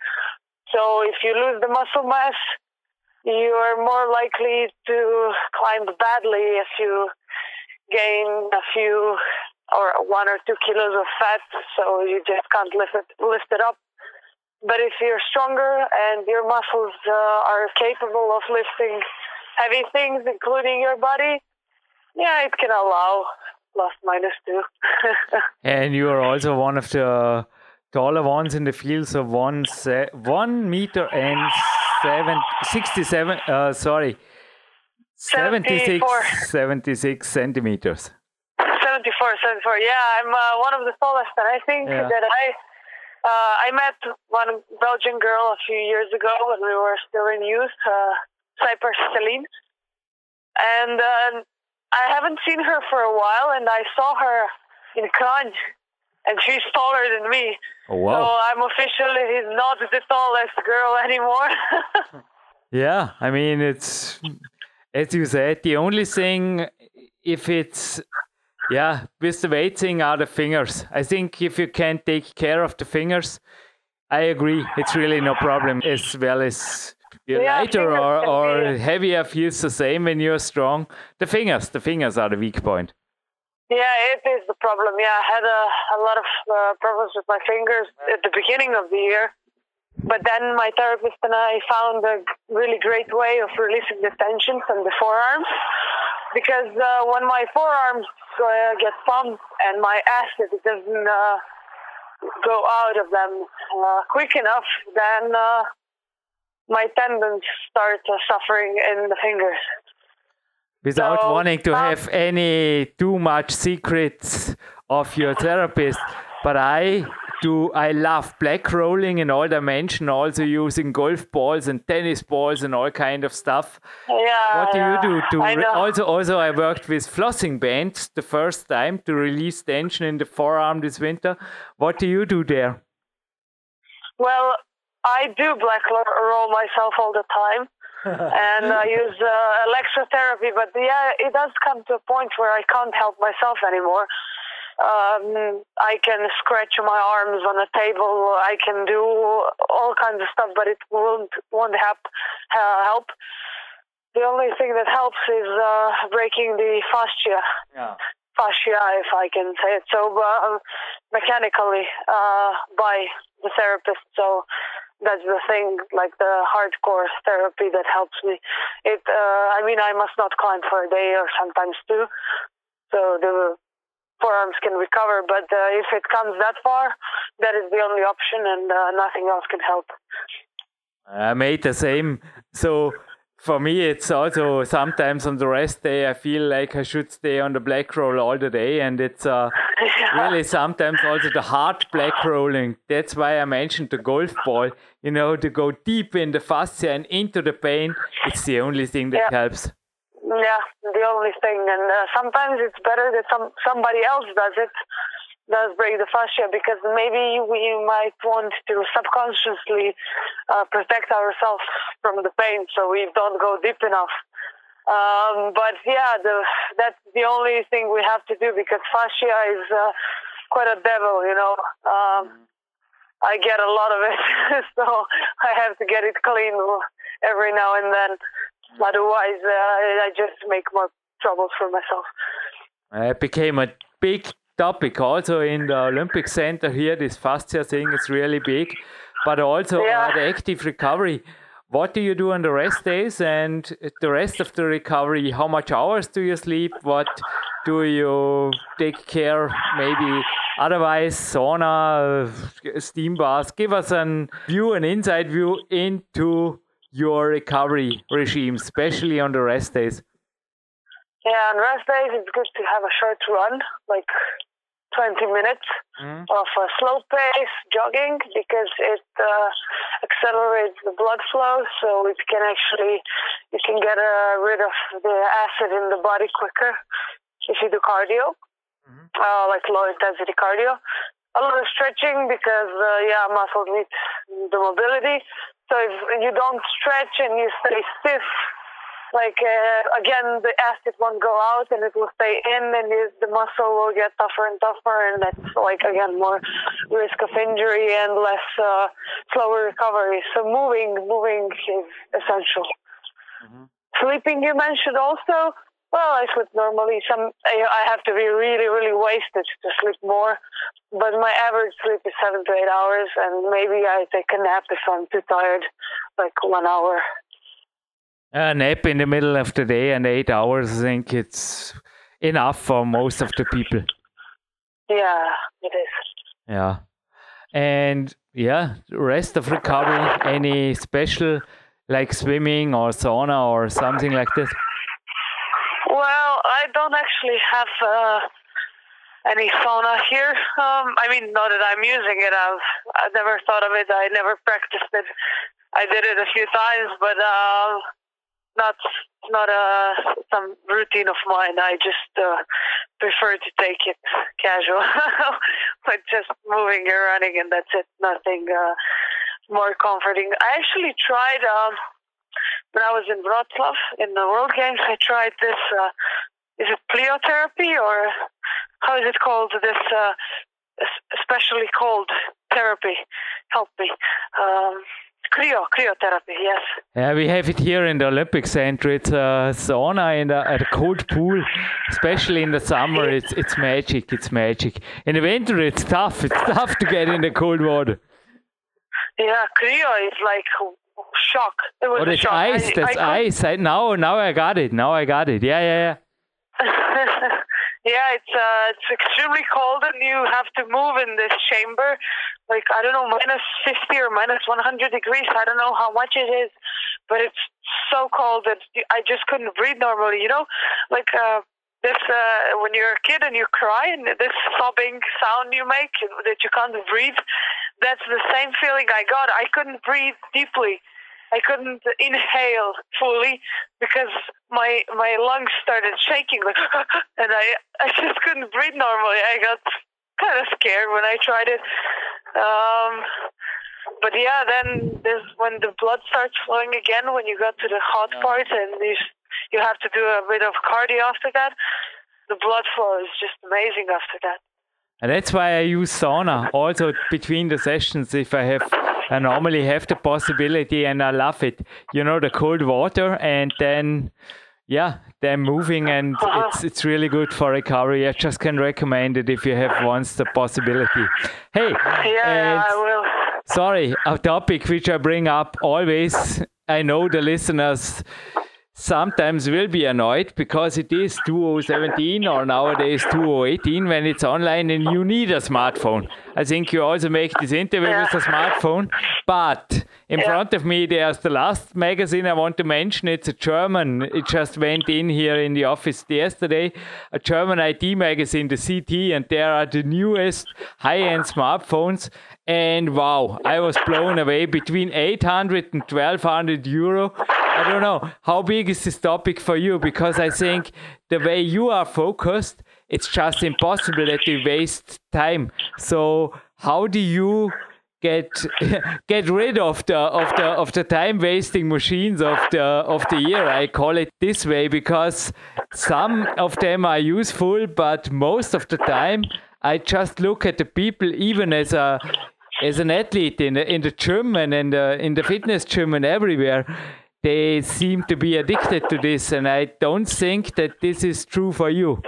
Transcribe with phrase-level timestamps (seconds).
[0.72, 2.36] So if you lose the muscle mass,
[3.28, 4.98] you are more likely to
[5.52, 7.10] climb badly if you
[7.92, 9.18] gain a few
[9.76, 11.44] or one or two kilos of fat,
[11.76, 13.76] so you just can't lift it, lift it up.
[14.64, 19.02] But if you're stronger and your muscles uh, are capable of lifting
[19.58, 21.44] heavy things, including your body,
[22.16, 23.26] yeah, it can allow
[23.76, 24.62] plus minus two.
[25.64, 27.46] and you are also one of the
[27.92, 31.52] taller ones in the field, so one se- one meter and
[32.02, 34.18] seven, 67, uh, sorry,
[35.16, 36.06] 76,
[36.50, 38.12] 76 centimeters.
[38.60, 39.78] 74, 74.
[39.80, 42.08] Yeah, I'm uh, one of the tallest, and I think yeah.
[42.08, 42.44] that I
[43.28, 43.98] uh, I met
[44.30, 48.14] one Belgian girl a few years ago when we were still in youth, uh,
[48.62, 49.44] Cuypers Celine,
[50.58, 51.42] and uh,
[51.94, 54.40] I haven't seen her for a while, and I saw her
[54.96, 55.56] in Cannes,
[56.28, 57.58] and she's taller than me.
[57.90, 58.14] Oh, wow.
[58.14, 62.24] So I'm officially not the tallest girl anymore.
[62.72, 64.20] yeah, I mean it's
[64.94, 66.68] as you said, the only thing
[67.24, 68.02] if it's
[68.70, 70.86] yeah, with the weight thing are the fingers.
[70.92, 73.40] I think if you can take care of the fingers,
[74.10, 74.72] I agree.
[74.76, 79.70] It's really no problem as well as you're Yeah, lighter or, or heavier feels the
[79.70, 80.88] same when you're strong.
[81.20, 82.94] The fingers, the fingers are the weak point.
[83.70, 84.96] Yeah, it is the problem.
[85.00, 85.62] Yeah, I had a,
[85.96, 89.36] a lot of uh, problems with my fingers at the beginning of the year.
[90.04, 94.62] But then my therapist and I found a really great way of releasing the tension
[94.66, 95.48] from the forearms.
[96.34, 98.08] Because uh, when my forearms
[98.40, 101.38] uh, get pumped and my acid doesn't uh,
[102.46, 103.46] go out of them
[103.84, 105.64] uh, quick enough, then uh,
[106.70, 109.60] my tendons start uh, suffering in the fingers.
[110.84, 114.56] Without So, wanting to um, have any too much secrets
[114.90, 116.00] of your therapist,
[116.44, 117.06] but I
[117.42, 122.64] do I love black rolling in all dimension, also using golf balls and tennis balls
[122.64, 123.80] and all kind of stuff.
[124.10, 124.64] Yeah.
[124.64, 129.00] What do you do to also also I worked with flossing bands the first time
[129.06, 131.38] to release tension in the forearm this winter.
[131.78, 132.82] What do you do there?
[134.20, 134.56] Well,
[135.06, 137.68] I do black roll myself all the time,
[138.06, 140.52] and I use uh, electrotherapy.
[140.54, 144.08] But yeah, it does come to a point where I can't help myself anymore.
[144.78, 148.38] Um, I can scratch my arms on a table.
[148.38, 151.98] I can do all kinds of stuff, but it won't won't help.
[152.54, 153.06] Uh, help.
[154.14, 157.42] The only thing that helps is uh, breaking the fascia
[157.76, 157.96] Yeah.
[158.38, 160.58] fascia, if I can say it so, uh,
[161.12, 163.06] mechanically uh, by
[163.44, 164.02] the therapist.
[164.16, 164.46] So
[165.02, 168.40] that's the thing, like the hardcore therapy that helps me.
[168.86, 172.06] It, uh, I mean, I must not climb for a day or sometimes two,
[172.92, 173.56] so the
[174.22, 175.22] forearms can recover.
[175.28, 176.96] But uh, if it comes that far,
[177.40, 179.86] that is the only option, and uh, nothing else can help.
[181.08, 182.20] I made the same.
[182.54, 182.94] So
[183.48, 187.40] for me, it's also sometimes on the rest day, I feel like I should stay
[187.40, 188.82] on the black roll all the day.
[188.82, 189.50] And it's uh,
[190.16, 192.76] really sometimes also the hard black rolling.
[192.88, 194.70] That's why I mentioned the golf ball,
[195.02, 197.96] you know, to go deep in the fascia and into the pain.
[198.28, 199.40] It's the only thing that Yeah.
[199.40, 199.72] helps.
[200.48, 200.62] Yeah,
[200.94, 204.74] the only thing, and uh, sometimes it's better that some somebody else does it,
[205.50, 209.96] does break the fascia, because maybe we might want to subconsciously
[210.50, 211.64] uh, protect ourselves
[212.02, 214.12] from the pain, so we don't go deep enough.
[214.88, 216.44] Um, but yeah, the,
[216.78, 219.92] that's the only thing we have to do because fascia is uh,
[220.52, 221.56] quite a devil, you know.
[221.84, 222.48] Um,
[223.24, 224.20] I get a lot of it,
[224.76, 224.84] so
[225.44, 226.54] I have to get it clean
[227.24, 228.18] every now and then.
[228.80, 230.90] Otherwise, uh, I just make more
[231.22, 232.06] troubles for myself.
[232.94, 233.68] It became a
[234.00, 236.96] big topic also in the Olympic Center here.
[236.96, 238.74] This fascia thing is really big,
[239.26, 240.08] but also Yeah.
[240.08, 241.24] uh, the active recovery.
[241.70, 245.32] What do you do on the rest days and the rest of the recovery?
[245.32, 246.72] How much hours do you sleep?
[246.84, 247.08] What
[247.66, 249.50] do you take care?
[249.78, 250.22] Maybe
[250.60, 252.32] otherwise sauna,
[252.82, 253.52] steam baths.
[253.52, 259.74] Give us an view, an inside view into your recovery regime, especially on the rest
[259.74, 260.02] days.
[261.26, 264.06] Yeah, on rest days, it's good to have a short run, like
[264.98, 265.68] 20 minutes
[266.30, 269.50] of a slow pace jogging because it uh,
[270.02, 272.98] accelerates the blood flow, so it can actually
[273.54, 274.74] you can get uh, rid of
[275.06, 276.74] the acid in the body quicker
[277.48, 278.34] if you do cardio,
[279.16, 280.76] uh, like low intensity cardio.
[281.38, 283.90] A lot of stretching because uh, yeah, muscles need
[284.50, 285.22] the mobility.
[285.70, 288.26] So if you don't stretch and you stay stiff,
[289.14, 292.92] like uh, again the acid won't go out and it will stay in and
[293.22, 296.42] the muscle will get tougher and tougher and that's like again more
[296.90, 298.88] risk of injury and less uh,
[299.34, 300.22] slower recovery.
[300.36, 302.68] So moving moving is essential.
[304.02, 305.56] Sleeping you mentioned also.
[305.92, 307.00] Well i sleep normally.
[307.10, 310.38] Some I, I have to be really really wasted to sleep more
[310.92, 314.64] but my average sleep is seven to eight hours and maybe i take a nap
[314.72, 315.64] if i'm too tired
[316.18, 317.02] like one hour
[318.34, 321.74] A nap in the middle of the day and eight hours, I think it's
[322.22, 323.82] enough for most of the people.
[324.90, 325.26] yeah
[325.62, 325.94] it is
[326.48, 326.78] Yeah.
[327.54, 331.42] And yeah, rest of recovery, any special
[331.90, 334.50] like swimming or sauna or something like this?
[335.90, 338.20] Well, I don't actually have uh,
[339.32, 340.36] any sauna here.
[340.60, 342.34] Um, I mean, not that I'm using it.
[342.34, 342.66] I've
[343.00, 343.88] I've never thought of it.
[343.90, 345.06] I never practiced it.
[345.74, 347.80] I did it a few times, but uh,
[348.58, 348.76] not
[349.30, 349.94] not a
[350.34, 351.60] some routine of mine.
[351.60, 352.44] I just uh,
[353.00, 353.98] prefer to take it
[354.42, 354.82] casual,
[355.88, 357.86] like just moving and running, and that's it.
[358.02, 358.74] Nothing uh,
[359.50, 360.32] more comforting.
[360.42, 361.74] I actually tried um,
[362.74, 364.80] when I was in Wroclaw in the World Games.
[364.82, 365.60] I tried this.
[365.72, 365.92] Uh,
[366.60, 368.10] is it pleiotherapy or
[368.82, 369.54] how is it called?
[369.62, 370.14] This uh,
[371.20, 372.10] especially called
[372.54, 372.96] therapy.
[373.50, 373.90] Help me.
[374.40, 374.82] Um,
[375.34, 376.62] Cryo, cryotherapy, yes.
[376.96, 378.90] Yeah, we have it here in the Olympic Center.
[378.92, 381.44] It's a sauna in a, a cold pool,
[381.90, 383.10] especially in the summer.
[383.10, 384.14] It's it's magic.
[384.14, 384.80] It's magic.
[385.06, 386.24] In the winter, it's tough.
[386.24, 388.00] It's tough to get in the cold water.
[389.20, 390.46] Yeah, cryo is like
[391.32, 391.56] shock.
[391.82, 392.32] It was oh, that's shock.
[392.32, 392.68] ice.
[392.68, 393.44] I, that's I ice.
[393.44, 394.74] I, now, now I got it.
[394.74, 395.44] Now I got it.
[395.44, 395.98] Yeah, yeah,
[396.62, 397.40] yeah.
[397.88, 401.96] Yeah, it's uh, it's extremely cold, and you have to move in this chamber,
[402.52, 405.24] like I don't know, minus fifty or minus one hundred degrees.
[405.32, 406.52] I don't know how much it is,
[407.08, 407.40] but it's
[407.88, 408.60] so cold that
[408.92, 410.20] I just couldn't breathe normally.
[410.20, 410.44] You know,
[410.92, 411.48] like uh,
[411.80, 415.96] this uh, when you're a kid and you cry, and this sobbing sound you make
[416.28, 417.16] that you can't breathe.
[417.80, 419.32] That's the same feeling I got.
[419.32, 420.84] I couldn't breathe deeply.
[421.34, 423.42] I couldn't inhale fully
[423.80, 424.12] because
[424.50, 426.56] my my lungs started shaking like
[427.18, 427.46] and I
[427.82, 429.20] I just couldn't breathe normally.
[429.28, 429.60] I got
[430.22, 431.62] kind of scared when I tried it.
[432.36, 433.04] Um,
[434.02, 437.80] but yeah, then there's when the blood starts flowing again when you got to the
[437.82, 438.96] hot part and you
[439.52, 441.54] you have to do a bit of cardio after that.
[442.30, 444.40] The blood flow is just amazing after that.
[445.02, 448.64] And that's why I use sauna also between the sessions if I have
[449.10, 451.66] I normally have the possibility and I love it.
[451.94, 454.12] You know, the cold water and then
[454.68, 458.08] yeah, then moving and it's it's really good for recovery.
[458.08, 461.06] I just can recommend it if you have once the possibility.
[461.54, 463.04] Hey, yeah, I will.
[463.46, 466.44] Sorry, a topic which I bring up always.
[466.68, 468.04] I know the listeners
[468.80, 474.84] sometimes will be annoyed because it is 2017 or nowadays 2018 when it's online and
[474.84, 476.08] you need a smartphone.
[476.36, 478.04] I think you also make this interview yeah.
[478.04, 478.90] with a smartphone.
[479.26, 480.26] But in yeah.
[480.26, 483.08] front of me, there's the last magazine I want to mention.
[483.08, 484.04] It's a German.
[484.04, 486.72] It just went in here in the office yesterday.
[487.12, 490.48] A German IT magazine, the c't, and there are the newest
[490.78, 492.12] high end smartphones.
[492.48, 497.14] And wow, I was blown away between 800 and 1200 euro
[497.58, 498.12] I don't know.
[498.22, 499.80] How big is this topic for you?
[499.80, 500.72] Because I think
[501.10, 505.52] the way you are focused, it's just impossible that you waste time.
[505.80, 507.52] So how do you
[508.00, 508.30] get
[509.08, 513.22] get rid of the of the of the time wasting machines of the of the
[513.22, 513.48] year?
[513.48, 515.34] I call it this way because
[515.74, 519.24] some of them are useful, but most of the time
[519.64, 522.00] I just look at the people even as a
[522.64, 525.94] as an athlete in the in the gym and in the in the fitness gym
[525.94, 526.66] and everywhere
[527.24, 531.52] they seem to be addicted to this, and I don't think that this is true
[531.52, 532.02] for you.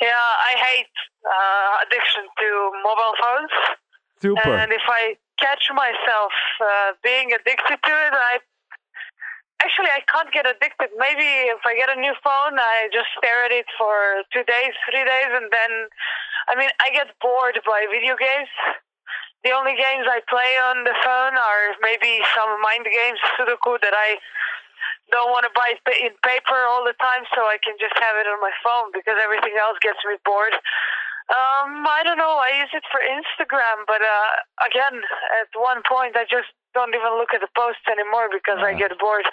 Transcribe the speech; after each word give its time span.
Yeah, 0.00 0.28
I 0.50 0.52
hate 0.56 0.94
uh, 1.26 1.84
addiction 1.84 2.24
to 2.40 2.48
mobile 2.82 3.14
phones. 3.20 3.54
Super. 4.22 4.54
And 4.56 4.72
if 4.72 4.86
I 4.88 5.16
catch 5.38 5.64
myself 5.74 6.32
uh, 6.60 6.92
being 7.02 7.32
addicted 7.32 7.78
to 7.84 7.92
it, 8.06 8.14
I 8.14 8.38
actually 9.62 9.92
I 9.92 10.00
can't 10.08 10.32
get 10.32 10.46
addicted. 10.46 10.88
Maybe 10.96 11.28
if 11.52 11.60
I 11.64 11.74
get 11.74 11.90
a 11.90 12.00
new 12.00 12.14
phone, 12.24 12.56
I 12.56 12.88
just 12.92 13.08
stare 13.18 13.44
at 13.44 13.52
it 13.52 13.66
for 13.76 14.24
two 14.32 14.44
days, 14.44 14.72
three 14.88 15.04
days, 15.04 15.30
and 15.36 15.48
then 15.52 15.72
I 16.48 16.56
mean 16.56 16.70
I 16.80 16.90
get 16.92 17.12
bored 17.20 17.60
by 17.66 17.86
video 17.90 18.16
games. 18.16 18.48
The 19.44 19.56
only 19.56 19.72
games 19.72 20.04
I 20.04 20.20
play 20.28 20.52
on 20.68 20.84
the 20.84 20.92
phone 21.00 21.32
are 21.32 21.64
maybe 21.80 22.20
some 22.36 22.60
mind 22.60 22.84
games, 22.84 23.16
Sudoku, 23.40 23.80
that 23.80 23.96
I 23.96 24.20
don't 25.08 25.32
want 25.32 25.48
to 25.48 25.52
buy 25.56 25.74
in 25.96 26.12
paper 26.20 26.60
all 26.68 26.84
the 26.84 26.94
time, 27.00 27.24
so 27.34 27.48
I 27.48 27.58
can 27.64 27.74
just 27.80 27.96
have 27.98 28.20
it 28.20 28.28
on 28.28 28.38
my 28.44 28.52
phone 28.62 28.92
because 28.92 29.16
everything 29.16 29.56
else 29.56 29.80
gets 29.80 29.98
me 30.04 30.20
bored. 30.28 30.52
Um, 31.30 31.86
I 31.86 32.02
don't 32.02 32.18
know. 32.18 32.42
I 32.42 32.58
use 32.58 32.74
it 32.74 32.82
for 32.90 32.98
Instagram, 32.98 33.86
but 33.86 34.02
uh, 34.02 34.30
again, 34.66 34.98
at 35.40 35.50
one 35.54 35.82
point, 35.86 36.18
I 36.18 36.26
just 36.26 36.50
don't 36.74 36.94
even 36.94 37.16
look 37.18 37.30
at 37.34 37.40
the 37.40 37.50
posts 37.54 37.86
anymore 37.86 38.28
because 38.28 38.58
I 38.58 38.74
get 38.74 38.98
bored. 38.98 39.26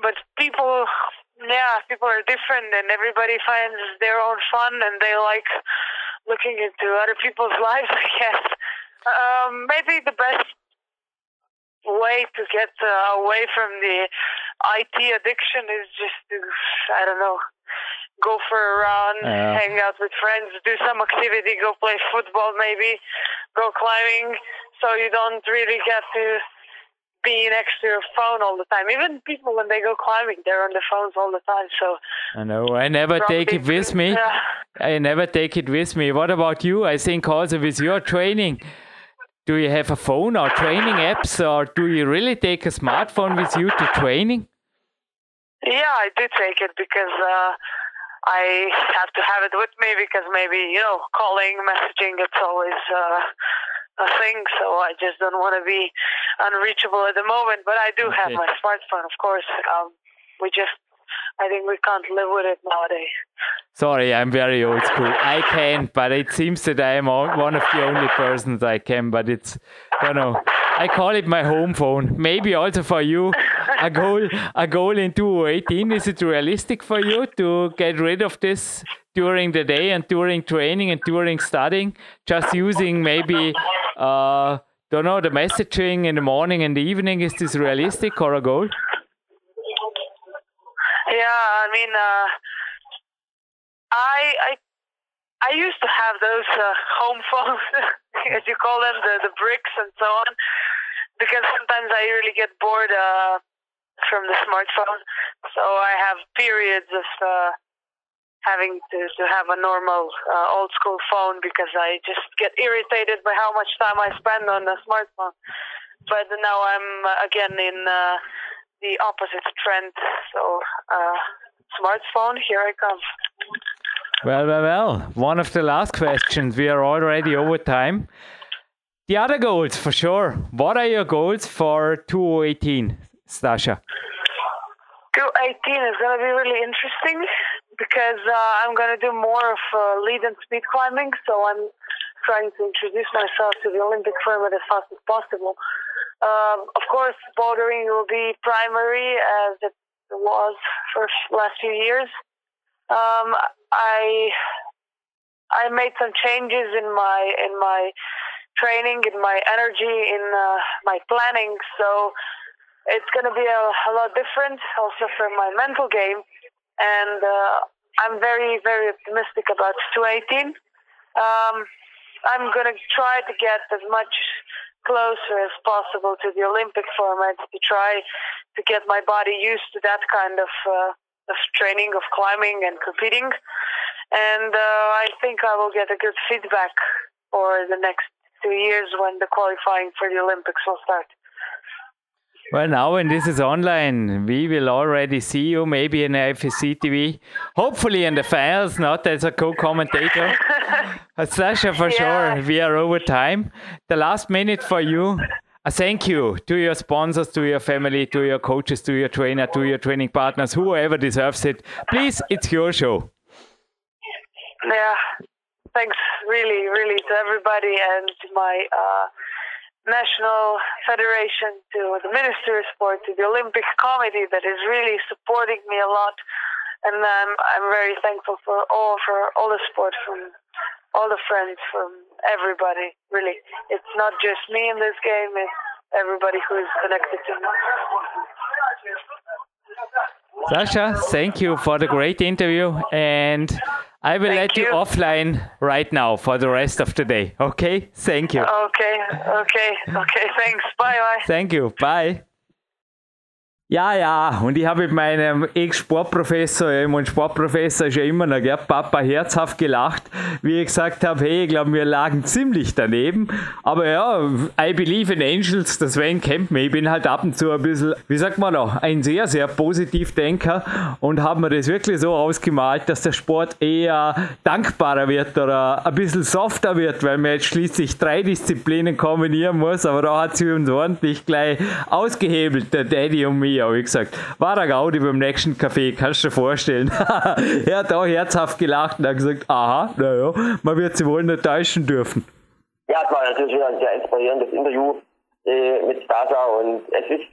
But 0.00 0.16
people, 0.40 0.88
yeah, 1.44 1.84
people 1.92 2.08
are 2.08 2.24
different, 2.24 2.72
and 2.72 2.88
everybody 2.88 3.36
finds 3.44 3.76
their 4.00 4.16
own 4.16 4.40
fun, 4.48 4.80
and 4.80 4.96
they 5.00 5.12
like 5.20 5.48
looking 6.28 6.56
into 6.58 6.86
other 7.00 7.16
people's 7.20 7.54
lives, 7.62 7.90
I 7.90 8.06
guess. 8.18 8.44
Um, 9.06 9.66
maybe 9.68 10.04
the 10.04 10.16
best 10.16 10.48
way 11.86 12.28
to 12.36 12.42
get 12.52 12.72
uh, 12.84 13.20
away 13.20 13.48
from 13.56 13.72
the 13.80 14.04
IT 14.04 14.96
addiction 15.16 15.64
is 15.72 15.88
just 15.96 16.18
to, 16.28 16.36
I 17.00 17.08
don't 17.08 17.18
know, 17.18 17.40
go 18.20 18.36
for 18.52 18.60
a 18.60 18.74
run, 18.84 19.16
hang 19.24 19.80
out 19.80 19.96
with 19.96 20.12
friends, 20.20 20.52
do 20.64 20.76
some 20.84 21.00
activity, 21.00 21.56
go 21.56 21.72
play 21.80 21.96
football 22.12 22.52
maybe, 22.60 23.00
go 23.56 23.72
climbing, 23.72 24.36
so 24.80 24.92
you 24.92 25.08
don't 25.08 25.40
really 25.48 25.80
get 25.88 26.04
to 26.12 26.24
be 27.22 27.48
next 27.50 27.72
to 27.80 27.86
your 27.88 28.00
phone 28.16 28.42
all 28.42 28.56
the 28.56 28.64
time. 28.72 28.90
Even 28.90 29.20
people 29.26 29.54
when 29.54 29.68
they 29.68 29.80
go 29.80 29.94
climbing, 29.94 30.36
they're 30.44 30.64
on 30.64 30.70
their 30.72 30.82
phones 30.90 31.14
all 31.16 31.30
the 31.30 31.40
time. 31.46 31.68
So 31.80 31.96
I 32.40 32.44
know 32.44 32.74
I 32.74 32.88
never 32.88 33.20
take 33.28 33.52
it 33.52 33.66
with 33.66 33.94
me. 33.94 34.16
Yeah. 34.80 34.94
I 34.94 34.98
never 34.98 35.26
take 35.26 35.56
it 35.56 35.68
with 35.68 35.96
me. 35.96 36.12
What 36.12 36.30
about 36.30 36.62
you? 36.62 36.84
I 36.84 36.96
think 36.96 37.28
also 37.28 37.58
with 37.58 37.80
your 37.80 37.98
training 37.98 38.60
do 39.50 39.56
you 39.56 39.70
have 39.70 39.90
a 39.90 39.96
phone 39.96 40.36
or 40.36 40.48
training 40.50 40.94
apps, 41.10 41.32
or 41.44 41.64
do 41.64 41.86
you 41.88 42.06
really 42.06 42.36
take 42.36 42.66
a 42.66 42.68
smartphone 42.68 43.34
with 43.36 43.56
you 43.56 43.68
to 43.70 43.86
training? 43.94 44.46
Yeah, 45.66 45.92
I 46.04 46.08
do 46.16 46.28
take 46.38 46.60
it 46.60 46.70
because 46.76 47.14
uh, 47.18 47.50
I 48.26 48.70
have 48.94 49.10
to 49.18 49.22
have 49.30 49.42
it 49.48 49.52
with 49.54 49.70
me 49.80 49.88
because 49.98 50.22
maybe 50.32 50.56
you 50.56 50.78
know 50.78 51.00
calling, 51.16 51.58
messaging, 51.66 52.14
it's 52.18 52.40
always 52.40 52.80
uh, 52.94 53.18
a 54.00 54.10
thing. 54.18 54.42
So 54.58 54.66
I 54.80 54.96
just 54.98 55.20
don't 55.20 55.36
want 55.36 55.54
to 55.60 55.64
be 55.64 55.92
unreachable 56.40 57.04
at 57.06 57.14
the 57.14 57.26
moment. 57.26 57.62
But 57.64 57.76
I 57.78 57.92
do 57.96 58.08
okay. 58.08 58.16
have 58.16 58.32
my 58.32 58.48
smartphone, 58.58 59.04
of 59.04 59.14
course. 59.20 59.46
Um, 59.76 59.92
we 60.40 60.48
just 60.50 60.72
I 61.40 61.48
think 61.48 61.66
we 61.66 61.76
can't 61.84 62.04
live 62.14 62.28
with 62.30 62.46
it 62.46 62.58
nowadays. 62.68 63.08
Sorry, 63.74 64.12
I'm 64.14 64.30
very 64.30 64.62
old 64.62 64.84
school. 64.84 65.06
I 65.06 65.42
can, 65.48 65.90
but 65.94 66.12
it 66.12 66.30
seems 66.32 66.62
that 66.62 66.80
I 66.80 66.94
am 66.94 67.06
one 67.06 67.54
of 67.54 67.62
the 67.72 67.82
only 67.82 68.08
persons 68.08 68.62
I 68.62 68.78
can. 68.78 69.10
But 69.10 69.28
it's, 69.28 69.58
I 70.00 70.06
don't 70.06 70.16
know. 70.16 70.40
I 70.76 70.86
call 70.88 71.14
it 71.14 71.26
my 71.26 71.42
home 71.42 71.72
phone. 71.72 72.14
Maybe 72.18 72.54
also 72.54 72.82
for 72.82 73.00
you. 73.00 73.32
a 73.80 73.88
goal 73.88 74.28
a 74.54 74.66
goal 74.66 74.98
in 74.98 75.12
2018 75.12 75.92
is 75.92 76.06
it 76.06 76.20
realistic 76.20 76.82
for 76.82 77.00
you 77.00 77.26
to 77.36 77.72
get 77.78 77.98
rid 77.98 78.20
of 78.20 78.38
this 78.40 78.84
during 79.14 79.52
the 79.52 79.64
day 79.64 79.90
and 79.90 80.06
during 80.08 80.42
training 80.42 80.90
and 80.90 81.00
during 81.04 81.38
studying 81.38 81.96
just 82.26 82.54
using 82.54 83.02
maybe 83.02 83.52
uh 83.96 84.58
don't 84.90 85.04
know 85.04 85.20
the 85.20 85.30
messaging 85.30 86.06
in 86.06 86.14
the 86.14 86.20
morning 86.20 86.62
and 86.62 86.76
the 86.76 86.80
evening 86.80 87.20
is 87.20 87.32
this 87.34 87.54
realistic 87.54 88.20
or 88.20 88.34
a 88.34 88.40
goal 88.40 88.68
yeah 91.08 91.42
i 91.64 91.68
mean 91.72 91.90
uh 91.90 92.26
i 93.92 94.34
i 94.50 94.56
I 95.40 95.56
used 95.56 95.80
to 95.80 95.88
have 95.88 96.20
those 96.20 96.44
uh, 96.52 96.74
home 97.00 97.20
phones, 97.32 97.64
as 98.36 98.44
you 98.44 98.52
call 98.60 98.80
them, 98.84 98.92
the 99.00 99.24
the 99.24 99.32
bricks 99.40 99.72
and 99.80 99.88
so 99.96 100.04
on, 100.04 100.28
because 101.18 101.40
sometimes 101.56 101.88
I 101.88 102.12
really 102.12 102.36
get 102.36 102.52
bored 102.60 102.92
uh, 102.92 103.40
from 104.08 104.28
the 104.28 104.36
smartphone. 104.44 105.00
So 105.56 105.64
I 105.64 105.96
have 105.96 106.20
periods 106.36 106.92
of 106.92 107.08
uh, 107.24 107.50
having 108.42 108.80
to, 108.90 108.98
to 109.16 109.24
have 109.28 109.46
a 109.52 109.58
normal 109.60 110.08
uh, 110.32 110.56
old 110.56 110.70
school 110.72 110.96
phone 111.12 111.40
because 111.42 111.70
I 111.76 112.00
just 112.06 112.24
get 112.38 112.52
irritated 112.56 113.20
by 113.24 113.34
how 113.36 113.52
much 113.52 113.68
time 113.76 113.98
I 114.00 114.16
spend 114.16 114.48
on 114.48 114.64
a 114.64 114.76
smartphone. 114.86 115.36
But 116.08 116.32
now 116.40 116.58
I'm 116.64 116.88
uh, 117.04 117.26
again 117.26 117.54
in 117.60 117.84
uh, 117.84 118.16
the 118.80 118.96
opposite 119.04 119.44
trend. 119.60 119.92
So 120.32 120.60
uh, 120.88 121.16
smartphone, 121.76 122.40
here 122.48 122.60
I 122.60 122.72
come. 122.78 122.98
Well, 124.24 124.46
well, 124.46 124.62
well. 124.62 124.98
One 125.14 125.38
of 125.38 125.52
the 125.52 125.62
last 125.62 125.92
questions. 125.92 126.56
We 126.56 126.68
are 126.68 126.84
already 126.84 127.36
over 127.36 127.58
time. 127.58 128.08
The 129.08 129.16
other 129.16 129.38
goals, 129.38 129.76
for 129.76 129.92
sure. 129.92 130.32
What 130.52 130.76
are 130.76 130.86
your 130.86 131.04
goals 131.04 131.46
for 131.46 131.96
2018, 132.08 132.96
Stasha? 133.28 133.80
2018 135.16 135.74
is 135.82 135.96
going 136.00 136.18
to 136.18 136.22
be 136.22 136.30
really 136.30 136.62
interesting 136.62 137.26
because 137.80 138.20
uh, 138.28 138.52
I'm 138.60 138.76
going 138.76 138.92
to 138.92 139.00
do 139.00 139.10
more 139.10 139.56
of 139.56 139.62
uh, 139.72 140.04
lead 140.04 140.20
and 140.20 140.36
speed 140.44 140.60
climbing. 140.68 141.10
So 141.24 141.32
I'm 141.48 141.72
trying 142.28 142.52
to 142.52 142.60
introduce 142.60 143.08
myself 143.16 143.56
to 143.64 143.72
the 143.72 143.80
Olympic 143.80 144.12
format 144.20 144.52
as 144.52 144.60
fast 144.68 144.92
as 144.92 145.00
possible. 145.08 145.56
Um, 146.20 146.68
of 146.76 146.84
course, 146.92 147.16
bouldering 147.40 147.88
will 147.88 148.04
be 148.04 148.36
primary 148.44 149.16
as 149.48 149.56
it 149.64 149.72
was 150.12 150.54
for 150.92 151.08
last 151.32 151.56
few 151.60 151.72
years. 151.72 152.12
Um, 152.92 153.32
I 153.72 154.28
I 155.50 155.72
made 155.72 155.96
some 155.96 156.12
changes 156.12 156.68
in 156.76 156.92
my 156.92 157.20
in 157.40 157.58
my 157.58 157.90
training, 158.60 159.00
in 159.08 159.16
my 159.22 159.40
energy, 159.48 159.96
in 160.12 160.20
uh, 160.20 160.58
my 160.84 160.98
planning. 161.08 161.56
So 161.80 162.12
it's 162.92 163.08
going 163.14 163.24
to 163.24 163.32
be 163.32 163.46
a, 163.46 163.62
a, 163.88 163.92
lot 163.94 164.12
different, 164.12 164.60
also 164.76 165.06
for 165.16 165.28
my 165.32 165.52
mental 165.56 165.88
game. 165.88 166.20
And 166.80 167.20
uh, 167.22 167.56
I'm 168.06 168.16
very 168.20 168.58
very 168.64 168.88
optimistic 168.88 169.52
about 169.52 169.76
2018. 169.94 170.56
Um, 171.14 171.56
I'm 172.28 172.52
going 172.52 172.68
to 172.68 172.76
try 172.92 173.20
to 173.24 173.34
get 173.40 173.64
as 173.72 173.84
much 173.88 174.12
closer 174.88 175.36
as 175.44 175.52
possible 175.64 176.16
to 176.24 176.32
the 176.32 176.44
Olympic 176.44 176.88
format 176.96 177.36
to 177.36 177.58
try 177.60 178.00
to 178.56 178.60
get 178.64 178.82
my 178.88 179.00
body 179.04 179.36
used 179.36 179.68
to 179.76 179.80
that 179.84 180.00
kind 180.08 180.40
of. 180.40 180.50
Uh, 180.64 180.92
of 181.30 181.38
training, 181.54 181.94
of 181.94 182.02
climbing 182.10 182.66
and 182.66 182.76
competing. 182.82 183.30
And 184.10 184.50
uh, 184.50 184.86
I 184.98 185.06
think 185.22 185.46
I 185.46 185.54
will 185.54 185.70
get 185.70 185.88
a 185.94 185.96
good 185.96 186.18
feedback 186.26 186.74
for 187.30 187.62
the 187.70 187.78
next 187.78 188.10
two 188.42 188.50
years 188.50 188.90
when 188.98 189.22
the 189.22 189.30
qualifying 189.30 189.94
for 189.94 190.10
the 190.10 190.18
Olympics 190.18 190.60
will 190.66 190.82
start. 190.82 191.06
Well, 192.52 192.66
now 192.66 192.94
when 192.94 193.06
this 193.06 193.28
is 193.28 193.40
online, 193.40 194.26
we 194.26 194.48
will 194.48 194.68
already 194.68 195.20
see 195.20 195.46
you 195.48 195.66
maybe 195.66 196.02
in 196.02 196.12
FSC 196.12 196.78
TV. 196.78 197.20
Hopefully 197.54 198.04
in 198.04 198.16
the 198.16 198.24
finals, 198.24 198.76
not 198.76 199.06
as 199.06 199.22
a 199.22 199.30
co-commentator. 199.30 200.34
Sasha, 201.26 201.72
for 201.72 201.90
yeah. 201.90 202.34
sure, 202.34 202.42
we 202.44 202.60
are 202.60 202.76
over 202.76 202.98
time. 202.98 203.52
The 203.88 203.94
last 203.94 204.30
minute 204.30 204.64
for 204.64 204.80
you. 204.80 205.20
A 205.66 205.70
thank 205.70 206.08
you 206.08 206.38
to 206.46 206.56
your 206.56 206.74
sponsors, 206.74 207.28
to 207.28 207.42
your 207.42 207.60
family, 207.60 208.06
to 208.06 208.22
your 208.22 208.38
coaches, 208.38 208.80
to 208.82 208.94
your 208.94 209.08
trainer, 209.08 209.46
to 209.48 209.62
your 209.62 209.76
training 209.76 210.08
partners, 210.08 210.54
whoever 210.54 210.96
deserves 210.96 211.44
it. 211.44 211.62
Please, 211.90 212.22
it's 212.30 212.50
your 212.50 212.72
show. 212.72 213.10
Yeah, 214.66 214.94
thanks 215.74 215.96
really, 216.26 216.66
really 216.68 216.96
to 216.96 217.14
everybody 217.26 217.76
and 217.76 218.08
to 218.08 218.28
my 218.34 218.64
uh, 218.72 219.06
national 219.90 220.62
federation, 220.86 221.58
to 221.74 221.98
the 222.00 222.08
Ministry 222.14 222.62
of 222.62 222.66
Sport, 222.72 223.02
to 223.04 223.12
the 223.18 223.26
Olympic 223.26 223.66
Committee 223.76 224.30
that 224.30 224.46
is 224.46 224.58
really 224.70 224.96
supporting 225.10 225.58
me 225.66 225.76
a 225.82 225.90
lot. 225.90 226.14
And 226.86 226.96
um, 226.96 227.30
I'm 227.36 227.66
very 227.68 227.98
thankful 228.00 228.40
for 228.46 228.64
all 228.72 228.96
for 229.04 229.34
all 229.36 229.50
the 229.52 229.60
support 229.68 229.92
from 230.06 230.32
all 230.94 231.12
the 231.12 231.20
friends 231.28 231.60
from 231.68 231.92
everybody. 232.24 232.96
Really, 233.12 233.36
it's 233.68 233.92
not 234.00 234.14
just 234.24 234.40
me 234.48 234.70
in 234.70 234.80
this 234.80 234.96
game; 235.04 235.36
it's 235.36 235.52
everybody 235.92 236.40
who 236.48 236.56
is 236.56 236.70
connected 236.80 237.20
to 237.26 237.32
me. 237.36 237.50
Sasha, 240.48 240.96
thank 241.10 241.40
you 241.40 241.56
for 241.58 241.78
the 241.78 241.86
great 241.86 242.20
interview, 242.20 242.72
and 242.92 243.52
I 244.02 244.16
will 244.18 244.28
thank 244.28 244.56
let 244.56 244.56
you. 244.56 244.64
you 244.64 244.72
offline 244.72 245.50
right 245.60 245.92
now 245.92 246.16
for 246.16 246.38
the 246.38 246.48
rest 246.48 246.80
of 246.80 246.94
the 246.94 247.04
day. 247.04 247.34
Okay, 247.38 247.90
thank 247.94 248.32
you. 248.32 248.40
Okay, 248.40 248.96
okay, 249.12 249.70
okay. 249.88 250.26
Thanks. 250.38 250.64
Bye, 250.78 250.96
bye. 250.98 251.18
Thank 251.26 251.52
you. 251.52 251.74
Bye. 251.78 252.22
Ja, 253.72 253.94
ja, 253.94 254.40
und 254.42 254.58
ich 254.58 254.66
habe 254.66 254.82
mit 254.82 254.90
meinem 254.90 255.46
Ex-Sportprofessor, 255.54 256.88
mein 256.88 257.06
Sportprofessor 257.06 257.86
ist 257.86 257.94
ja 257.94 258.02
immer 258.02 258.26
noch, 258.26 258.42
gell, 258.42 258.58
Papa, 258.66 258.98
herzhaft 258.98 259.58
gelacht, 259.58 260.02
wie 260.42 260.58
ich 260.58 260.66
gesagt 260.66 261.06
habe, 261.06 261.20
hey, 261.20 261.44
ich 261.44 261.50
glaube, 261.50 261.72
wir 261.72 261.84
lagen 261.84 262.24
ziemlich 262.24 262.74
daneben. 262.74 263.28
Aber 263.62 263.86
ja, 263.86 264.28
I 264.60 264.72
believe 264.72 265.12
in 265.12 265.22
Angels, 265.22 265.78
das 265.78 265.92
Sven 265.92 266.20
kennt 266.20 266.50
mich. 266.50 266.66
Ich 266.66 266.72
bin 266.72 266.90
halt 266.90 267.06
ab 267.06 267.22
und 267.22 267.38
zu 267.38 267.52
ein 267.52 267.62
bisschen, 267.62 267.94
wie 268.08 268.18
sagt 268.18 268.38
man 268.38 268.54
noch, 268.54 268.74
ein 268.82 269.04
sehr, 269.04 269.28
sehr 269.28 269.46
Positivdenker 269.46 270.64
und 270.98 271.22
habe 271.22 271.40
mir 271.40 271.50
das 271.50 271.68
wirklich 271.68 272.00
so 272.00 272.12
ausgemalt, 272.12 272.88
dass 272.88 273.02
der 273.02 273.12
Sport 273.12 273.56
eher 273.60 274.16
dankbarer 274.42 275.06
wird 275.06 275.38
oder 275.38 275.86
ein 275.86 275.94
bisschen 275.94 276.24
softer 276.24 276.74
wird, 276.74 277.04
weil 277.04 277.18
man 277.18 277.34
jetzt 277.34 277.46
schließlich 277.46 277.98
drei 277.98 278.24
Disziplinen 278.24 278.96
kombinieren 278.96 279.60
muss. 279.60 279.86
Aber 279.86 280.02
da 280.02 280.22
hat 280.22 280.36
sie 280.36 280.50
uns 280.50 280.68
ordentlich 280.68 281.24
gleich 281.24 281.58
ausgehebelt, 281.88 282.74
der 282.74 282.82
Daddy 282.82 283.26
und 283.26 283.38
mich 283.38 283.59
habe 283.62 283.78
ich 283.78 283.84
gesagt. 283.84 284.16
War 284.38 284.54
der 284.56 284.66
Gaudi 284.66 284.98
beim 284.98 285.18
nächsten 285.18 285.52
Café, 285.52 285.96
kannst 285.96 286.24
du 286.24 286.28
dir 286.28 286.34
vorstellen. 286.34 286.90
er 287.66 287.78
hat 287.78 287.92
auch 287.92 288.06
herzhaft 288.06 288.58
gelacht 288.58 288.98
und 288.98 289.06
hat 289.06 289.16
gesagt, 289.16 289.44
aha, 289.48 289.94
naja, 289.96 290.32
man 290.62 290.76
wird 290.76 290.96
sie 290.96 291.06
wohl 291.06 291.22
nicht 291.22 291.42
täuschen 291.42 291.86
dürfen. 291.86 292.24
Ja, 292.88 292.98
es 293.06 293.12
war 293.12 293.22
natürlich 293.22 293.62
ein 293.62 293.78
sehr 293.78 293.94
inspirierendes 294.02 294.52
Interview 294.52 294.94
äh, 295.44 295.82
mit 295.86 296.02
Stasa 296.04 296.44
und 296.60 296.82
es 296.92 297.18
ist, 297.18 297.28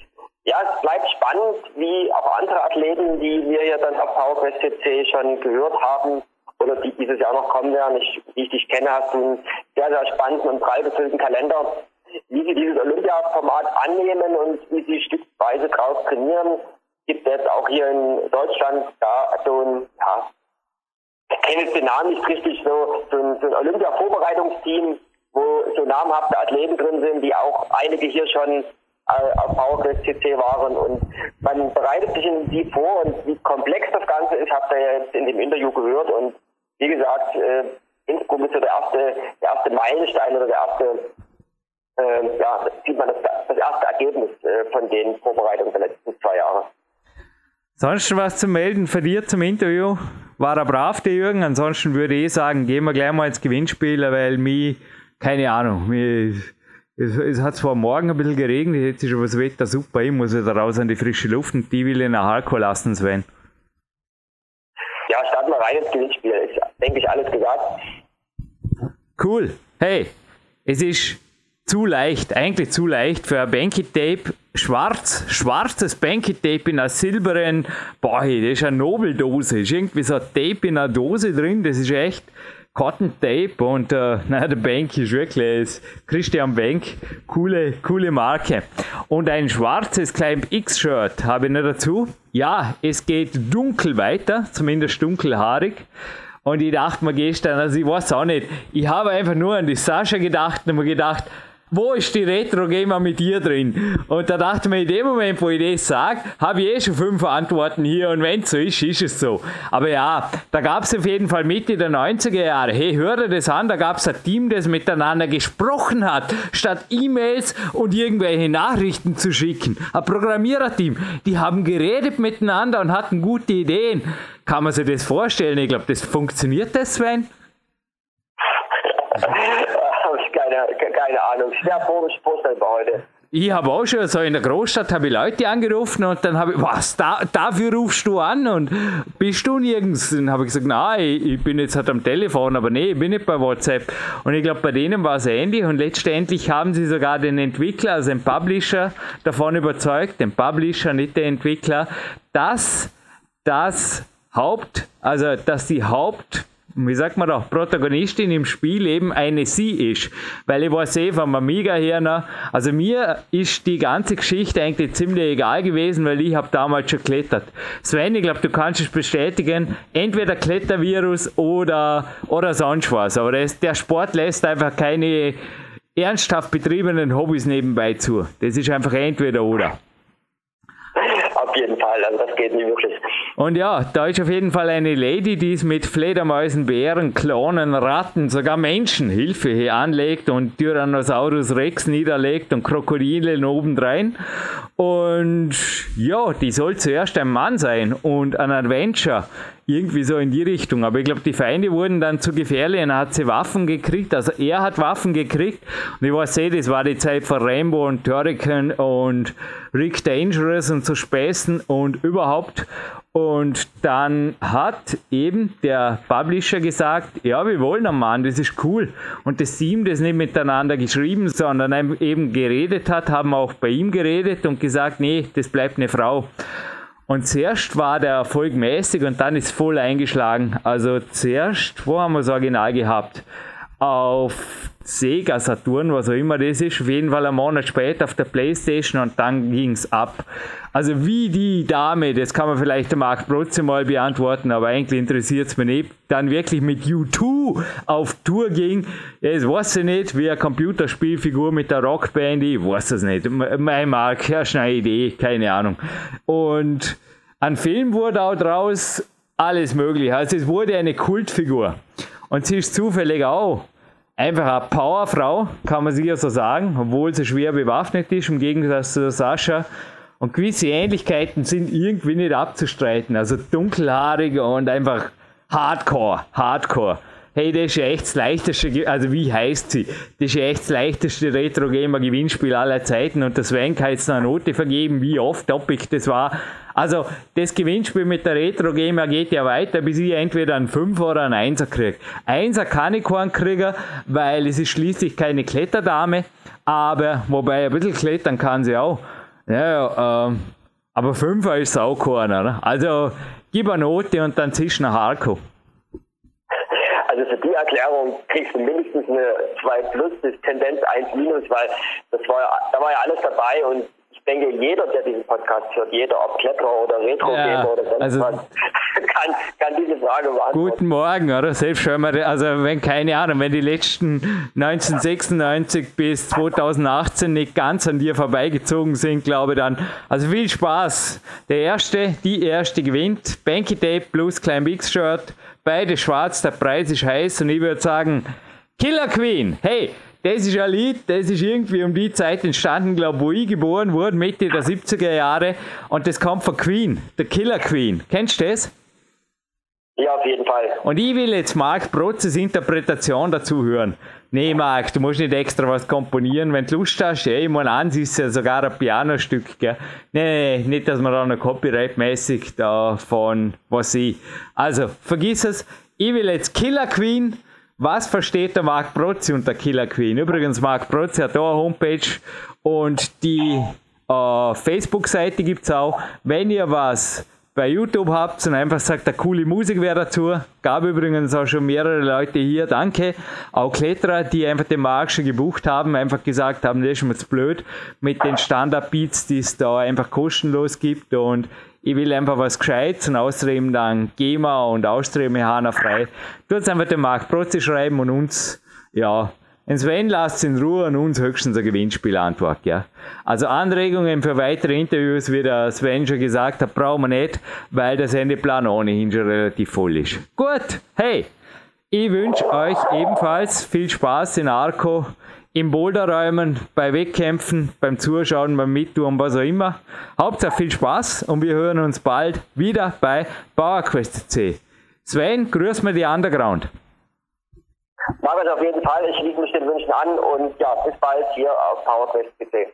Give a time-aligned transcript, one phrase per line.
[0.46, 5.06] ja, es bleibt spannend, wie auch andere Athleten, die wir ja dann auf PowerQuest CC
[5.12, 6.22] schon gehört haben,
[6.60, 7.98] oder die dieses Jahr noch kommen werden.
[7.98, 10.84] Ich, wie ich dich kenne, hast du einen sehr, sehr spannenden und prall
[11.18, 11.84] Kalender
[12.30, 16.60] wie sie dieses Olympia-Format annehmen und wie sie stückweise drauf trainieren,
[17.08, 20.30] gibt es auch hier in Deutschland da so ein, ja,
[21.32, 25.00] ich kenne jetzt den Namen nicht richtig, so, so ein, so ein Olympia-Vorbereitungsteam,
[25.34, 28.64] wo so namhafte Athleten drin sind, die auch einige hier schon
[29.10, 30.76] äh, auf PowerQuest CC waren.
[30.76, 31.02] Und
[31.42, 34.92] man bereitet sich in die vor und wie komplex das Ganze ist, habt ihr ja
[35.00, 36.10] jetzt in dem Interview gehört.
[36.12, 36.36] Und
[36.80, 37.64] wie gesagt, äh,
[38.08, 41.00] Innsbruck ist so der erste, der erste Meilenstein oder der erste
[41.98, 43.18] äh, ja, sieht man das,
[43.48, 46.66] das erste Ergebnis äh, von den Vorbereitungen der letzten zwei Jahre.
[47.76, 49.98] Sonst was zu melden für dir zum Interview?
[50.38, 51.44] War er brav, der Jürgen?
[51.44, 54.78] Ansonsten würde ich sagen, gehen wir gleich mal ins Gewinnspiel, weil mich,
[55.20, 56.36] keine Ahnung, mich,
[56.98, 60.12] es, es, hat zwar morgen ein bisschen geregnet, jetzt ist aber das Wetter super, ich
[60.12, 63.24] muss wieder raus an die frische Luft und die will ich nach Halko lassen, Sven.
[65.10, 66.32] Ja, starten wir rein ins Gewinnspiel.
[66.32, 67.82] Ist, denke ich, alles gesagt.
[69.24, 69.52] Cool.
[69.80, 70.08] Hey,
[70.66, 71.20] es ist
[71.68, 77.66] zu leicht, eigentlich zu leicht für ein Banky Tape schwarz, schwarzes Banky-Tape in einer silbernen,
[78.02, 81.78] boah, das ist eine Nobeldose, ist irgendwie so ein Tape in einer Dose drin, das
[81.78, 82.24] ist echt
[82.74, 86.84] Cotton Tape und äh, naja, der Bank ist wirklich Christian Bank,
[87.26, 88.64] coole, coole Marke.
[89.08, 92.08] Und ein schwarzes Climb X-Shirt habe ich noch dazu.
[92.32, 95.74] Ja, es geht dunkel weiter, zumindest dunkelhaarig.
[96.44, 99.68] Und ich dachte mir gestern, also ich weiß auch nicht, ich habe einfach nur an
[99.68, 101.26] die Sascha gedacht und mir gedacht,
[101.70, 104.00] wo ist die Retro-Gamer mit dir drin?
[104.08, 106.80] Und da dachte ich mir, in dem Moment, wo ich das sage, habe ich eh
[106.80, 109.42] schon fünf Antworten hier und wenn es so ist, ist es so.
[109.70, 113.28] Aber ja, da gab es auf jeden Fall Mitte der 90er Jahre, hey, hör dir
[113.28, 118.48] das an, da gab es ein Team, das miteinander gesprochen hat, statt E-Mails und irgendwelche
[118.48, 119.78] Nachrichten zu schicken.
[119.92, 120.96] Ein Programmiererteam,
[121.26, 124.02] die haben geredet miteinander und hatten gute Ideen.
[124.46, 125.58] Kann man sich das vorstellen?
[125.58, 127.28] Ich glaube, das funktioniert das, Sven?
[130.66, 131.54] keine, Ahnung.
[131.62, 131.80] Schwer
[132.24, 133.04] vorstellbar heute.
[133.30, 136.54] Ich habe auch schon so in der Großstadt habe ich Leute angerufen und dann habe
[136.54, 138.72] ich, was, da, dafür rufst du an und
[139.20, 140.12] bist du nirgends?
[140.12, 143.12] Dann habe ich gesagt, nein, ich bin jetzt halt am Telefon, aber nee, ich bin
[143.12, 143.92] nicht bei WhatsApp.
[144.24, 147.96] Und ich glaube, bei denen war es ähnlich und letztendlich haben sie sogar den Entwickler,
[147.96, 148.94] also den Publisher,
[149.26, 151.90] davon überzeugt, den Publisher, nicht den Entwickler,
[152.32, 152.90] dass
[153.44, 156.46] das Haupt, also dass die Haupt
[156.86, 160.12] wie sagt man doch, Protagonistin im Spiel eben eine sie ist.
[160.46, 162.24] Weil ich weiß eh vom Amiga her noch,
[162.54, 167.00] also mir ist die ganze Geschichte eigentlich ziemlich egal gewesen, weil ich habe damals schon
[167.00, 167.44] geklettert.
[167.82, 173.18] Sven, ich glaube, du kannst es bestätigen, entweder Klettervirus oder, oder sonst was.
[173.18, 175.34] Aber das, der Sport lässt einfach keine
[175.96, 178.28] ernsthaft betriebenen Hobbys nebenbei zu.
[178.40, 179.80] Das ist einfach entweder oder.
[181.36, 182.94] Auf jeden Fall, also das geht nicht wirklich.
[183.40, 187.76] Und ja, da ist auf jeden Fall eine Lady, die es mit Fledermäusen, Bären, Klonen,
[187.76, 194.16] Ratten, sogar Menschen Hilfe hier anlegt und Tyrannosaurus Rex niederlegt und Krokodilen obendrein.
[194.76, 195.52] Und
[195.96, 199.26] ja, die soll zuerst ein Mann sein und ein Adventure.
[199.70, 200.86] Irgendwie so in die Richtung.
[200.86, 204.14] Aber ich glaube, die Feinde wurden dann zu gefährlich und er hat sie Waffen gekriegt.
[204.16, 205.62] Also er hat Waffen gekriegt.
[206.00, 209.36] Und ich weiß eh, das war die Zeit von Rainbow und Turrican und
[209.74, 212.66] Rick Dangerous und so Späßen und überhaupt.
[213.12, 218.94] Und dann hat eben der Publisher gesagt, ja, wir wollen einen Mann, das ist cool.
[219.26, 223.92] Und das Team, das nicht miteinander geschrieben, sondern eben geredet hat, haben auch bei ihm
[223.92, 226.30] geredet und gesagt, nee, das bleibt eine Frau.
[227.10, 230.58] Und zuerst war der Erfolg mäßig und dann ist voll eingeschlagen.
[230.64, 233.24] Also zuerst, wo haben wir das Original gehabt?
[233.80, 238.14] Auf Sega Saturn, was auch immer das ist, auf jeden Fall einen Monat später auf
[238.14, 240.26] der Playstation und dann ging es ab.
[240.74, 245.00] Also wie die Dame, das kann man vielleicht der Marc Brotze mal beantworten, aber eigentlich
[245.00, 248.86] interessiert es mich nicht, dann wirklich mit U2 auf Tour ging,
[249.22, 253.30] das weiß ich nicht, wie eine Computerspielfigur mit der Rockband, ich weiß es nicht.
[253.30, 255.76] Mein Marc, ja, eine Idee, keine Ahnung.
[256.26, 256.98] Und
[257.40, 259.04] ein Film wurde auch draus,
[259.36, 260.14] alles möglich.
[260.14, 261.76] Also es wurde eine Kultfigur.
[262.30, 263.66] Und sie ist zufällig auch
[264.16, 268.94] einfach eine Powerfrau, kann man sicher so sagen, obwohl sie schwer bewaffnet ist, im Gegensatz
[268.94, 269.66] zu Sascha.
[270.20, 273.16] Und gewisse Ähnlichkeiten sind irgendwie nicht abzustreiten.
[273.16, 275.12] Also dunkelhaarig und einfach
[275.50, 276.98] Hardcore, Hardcore.
[277.38, 279.84] Hey, das ist ja echt das leichteste, also wie heißt sie?
[279.84, 284.22] Das ist ja echt das leichteste Retro-Gamer-Gewinnspiel aller Zeiten und das Sven kann jetzt eine
[284.24, 286.32] Note vergeben, wie oft topic das war.
[286.74, 291.00] Also, das Gewinnspiel mit der Retro Gamer geht ja weiter, bis ich entweder einen 5
[291.00, 291.98] oder einen 1er kriege.
[292.26, 293.76] 1er kann ich keinen kriegen,
[294.08, 296.26] weil es ist schließlich keine Kletterdame,
[296.66, 298.98] aber, wobei ein bisschen klettern kann sie auch.
[299.46, 300.40] Ja ähm,
[300.96, 302.42] aber 5er ist auch keiner.
[302.42, 302.58] Ne?
[302.64, 303.12] Also,
[303.52, 305.38] gib eine Note und dann zisch nach Harko.
[307.28, 311.68] Also die Erklärung kriegst du mindestens eine 2 plus bis Tendenz 1 minus, weil
[312.12, 313.88] das war da war ja alles dabei und
[314.28, 318.20] denke, jeder, der diesen Podcast hört, jeder, ob Kletterer oder Retro-Gamer ja, oder sonst also
[318.20, 318.36] was,
[318.96, 320.60] kann, kann diese Frage beantworten.
[320.60, 321.54] Guten Morgen, oder?
[321.54, 327.88] Selbst schon mal, also wenn, keine Ahnung, wenn die letzten 1996 bis 2018 nicht ganz
[327.88, 329.78] an dir vorbeigezogen sind, glaube ich dann.
[330.10, 331.22] Also viel Spaß.
[331.48, 333.44] Der Erste, die Erste gewinnt.
[333.46, 335.34] Banky Tape plus Klein Big Shirt.
[335.68, 338.26] Beide schwarz, der Preis ist heiß und ich würde sagen,
[338.80, 339.90] Killer Queen, hey,
[340.24, 343.48] das ist ein Lied, das ist irgendwie um die Zeit entstanden, glaube ich, wo ich
[343.48, 345.56] geboren wurde, Mitte der 70er Jahre.
[345.90, 348.02] Und das kommt von Queen, der Killer Queen.
[348.10, 348.72] Kennst du das?
[349.98, 350.70] Ja, auf jeden Fall.
[350.84, 353.98] Und ich will jetzt Marc Protzes Interpretation dazu hören.
[354.32, 357.26] Nee, Marc, du musst nicht extra was komponieren, wenn du Lust hast.
[357.26, 359.78] Ja, ich meine, an ist ja sogar ein Pianostück, gell?
[360.12, 364.18] Nee, nee, nicht, dass man da noch copyright-mäßig davon was ich.
[364.54, 365.66] Also, vergiss es.
[365.98, 367.38] Ich will jetzt Killer Queen
[367.80, 370.18] was versteht der Marc Prozzi unter Killer Queen?
[370.18, 372.08] Übrigens, Marc Prozzi hat da eine Homepage
[372.64, 373.62] und die
[374.10, 376.02] äh, Facebook-Seite gibt es auch.
[376.24, 377.24] Wenn ihr was
[377.58, 380.40] bei YouTube habt und einfach sagt, eine coole Musik wäre dazu.
[380.62, 383.16] Gab übrigens auch schon mehrere Leute hier, danke.
[383.52, 387.16] Auch Kletterer, die einfach den Markt schon gebucht haben, einfach gesagt haben, das ist mir
[387.16, 387.66] zu blöd
[388.00, 391.50] mit den Standard-Beats, die es da einfach kostenlos gibt und
[391.82, 396.08] ich will einfach was Gescheites und außerdem dann GEMA und Austria frei.
[396.48, 398.62] Tut einfach den Markt Protze schreiben und uns,
[398.94, 399.32] ja,
[399.68, 402.86] den Sven lasst in Ruhe und uns höchstens ein Gewinnspielantwort, ja.
[403.26, 407.40] Also Anregungen für weitere Interviews, wie der Sven schon gesagt hat, brauchen wir nicht,
[407.72, 410.20] weil der Sendeplan ohnehin schon relativ voll ist.
[410.38, 411.26] Gut, hey,
[411.90, 415.06] ich wünsche euch ebenfalls viel Spaß in Arco,
[415.52, 419.80] im Boulderräumen, bei Wettkämpfen, beim Zuschauen, beim Mittun, was auch immer.
[420.20, 424.60] Hauptsache viel Spaß und wir hören uns bald wieder bei PowerQuest C.
[425.04, 426.70] Sven, grüß mir die Underground.
[428.22, 429.10] Mach es auf jeden Fall.
[429.10, 432.74] Ich schließe mich den Wünschen an und ja, bis bald hier auf PowerQuest PC.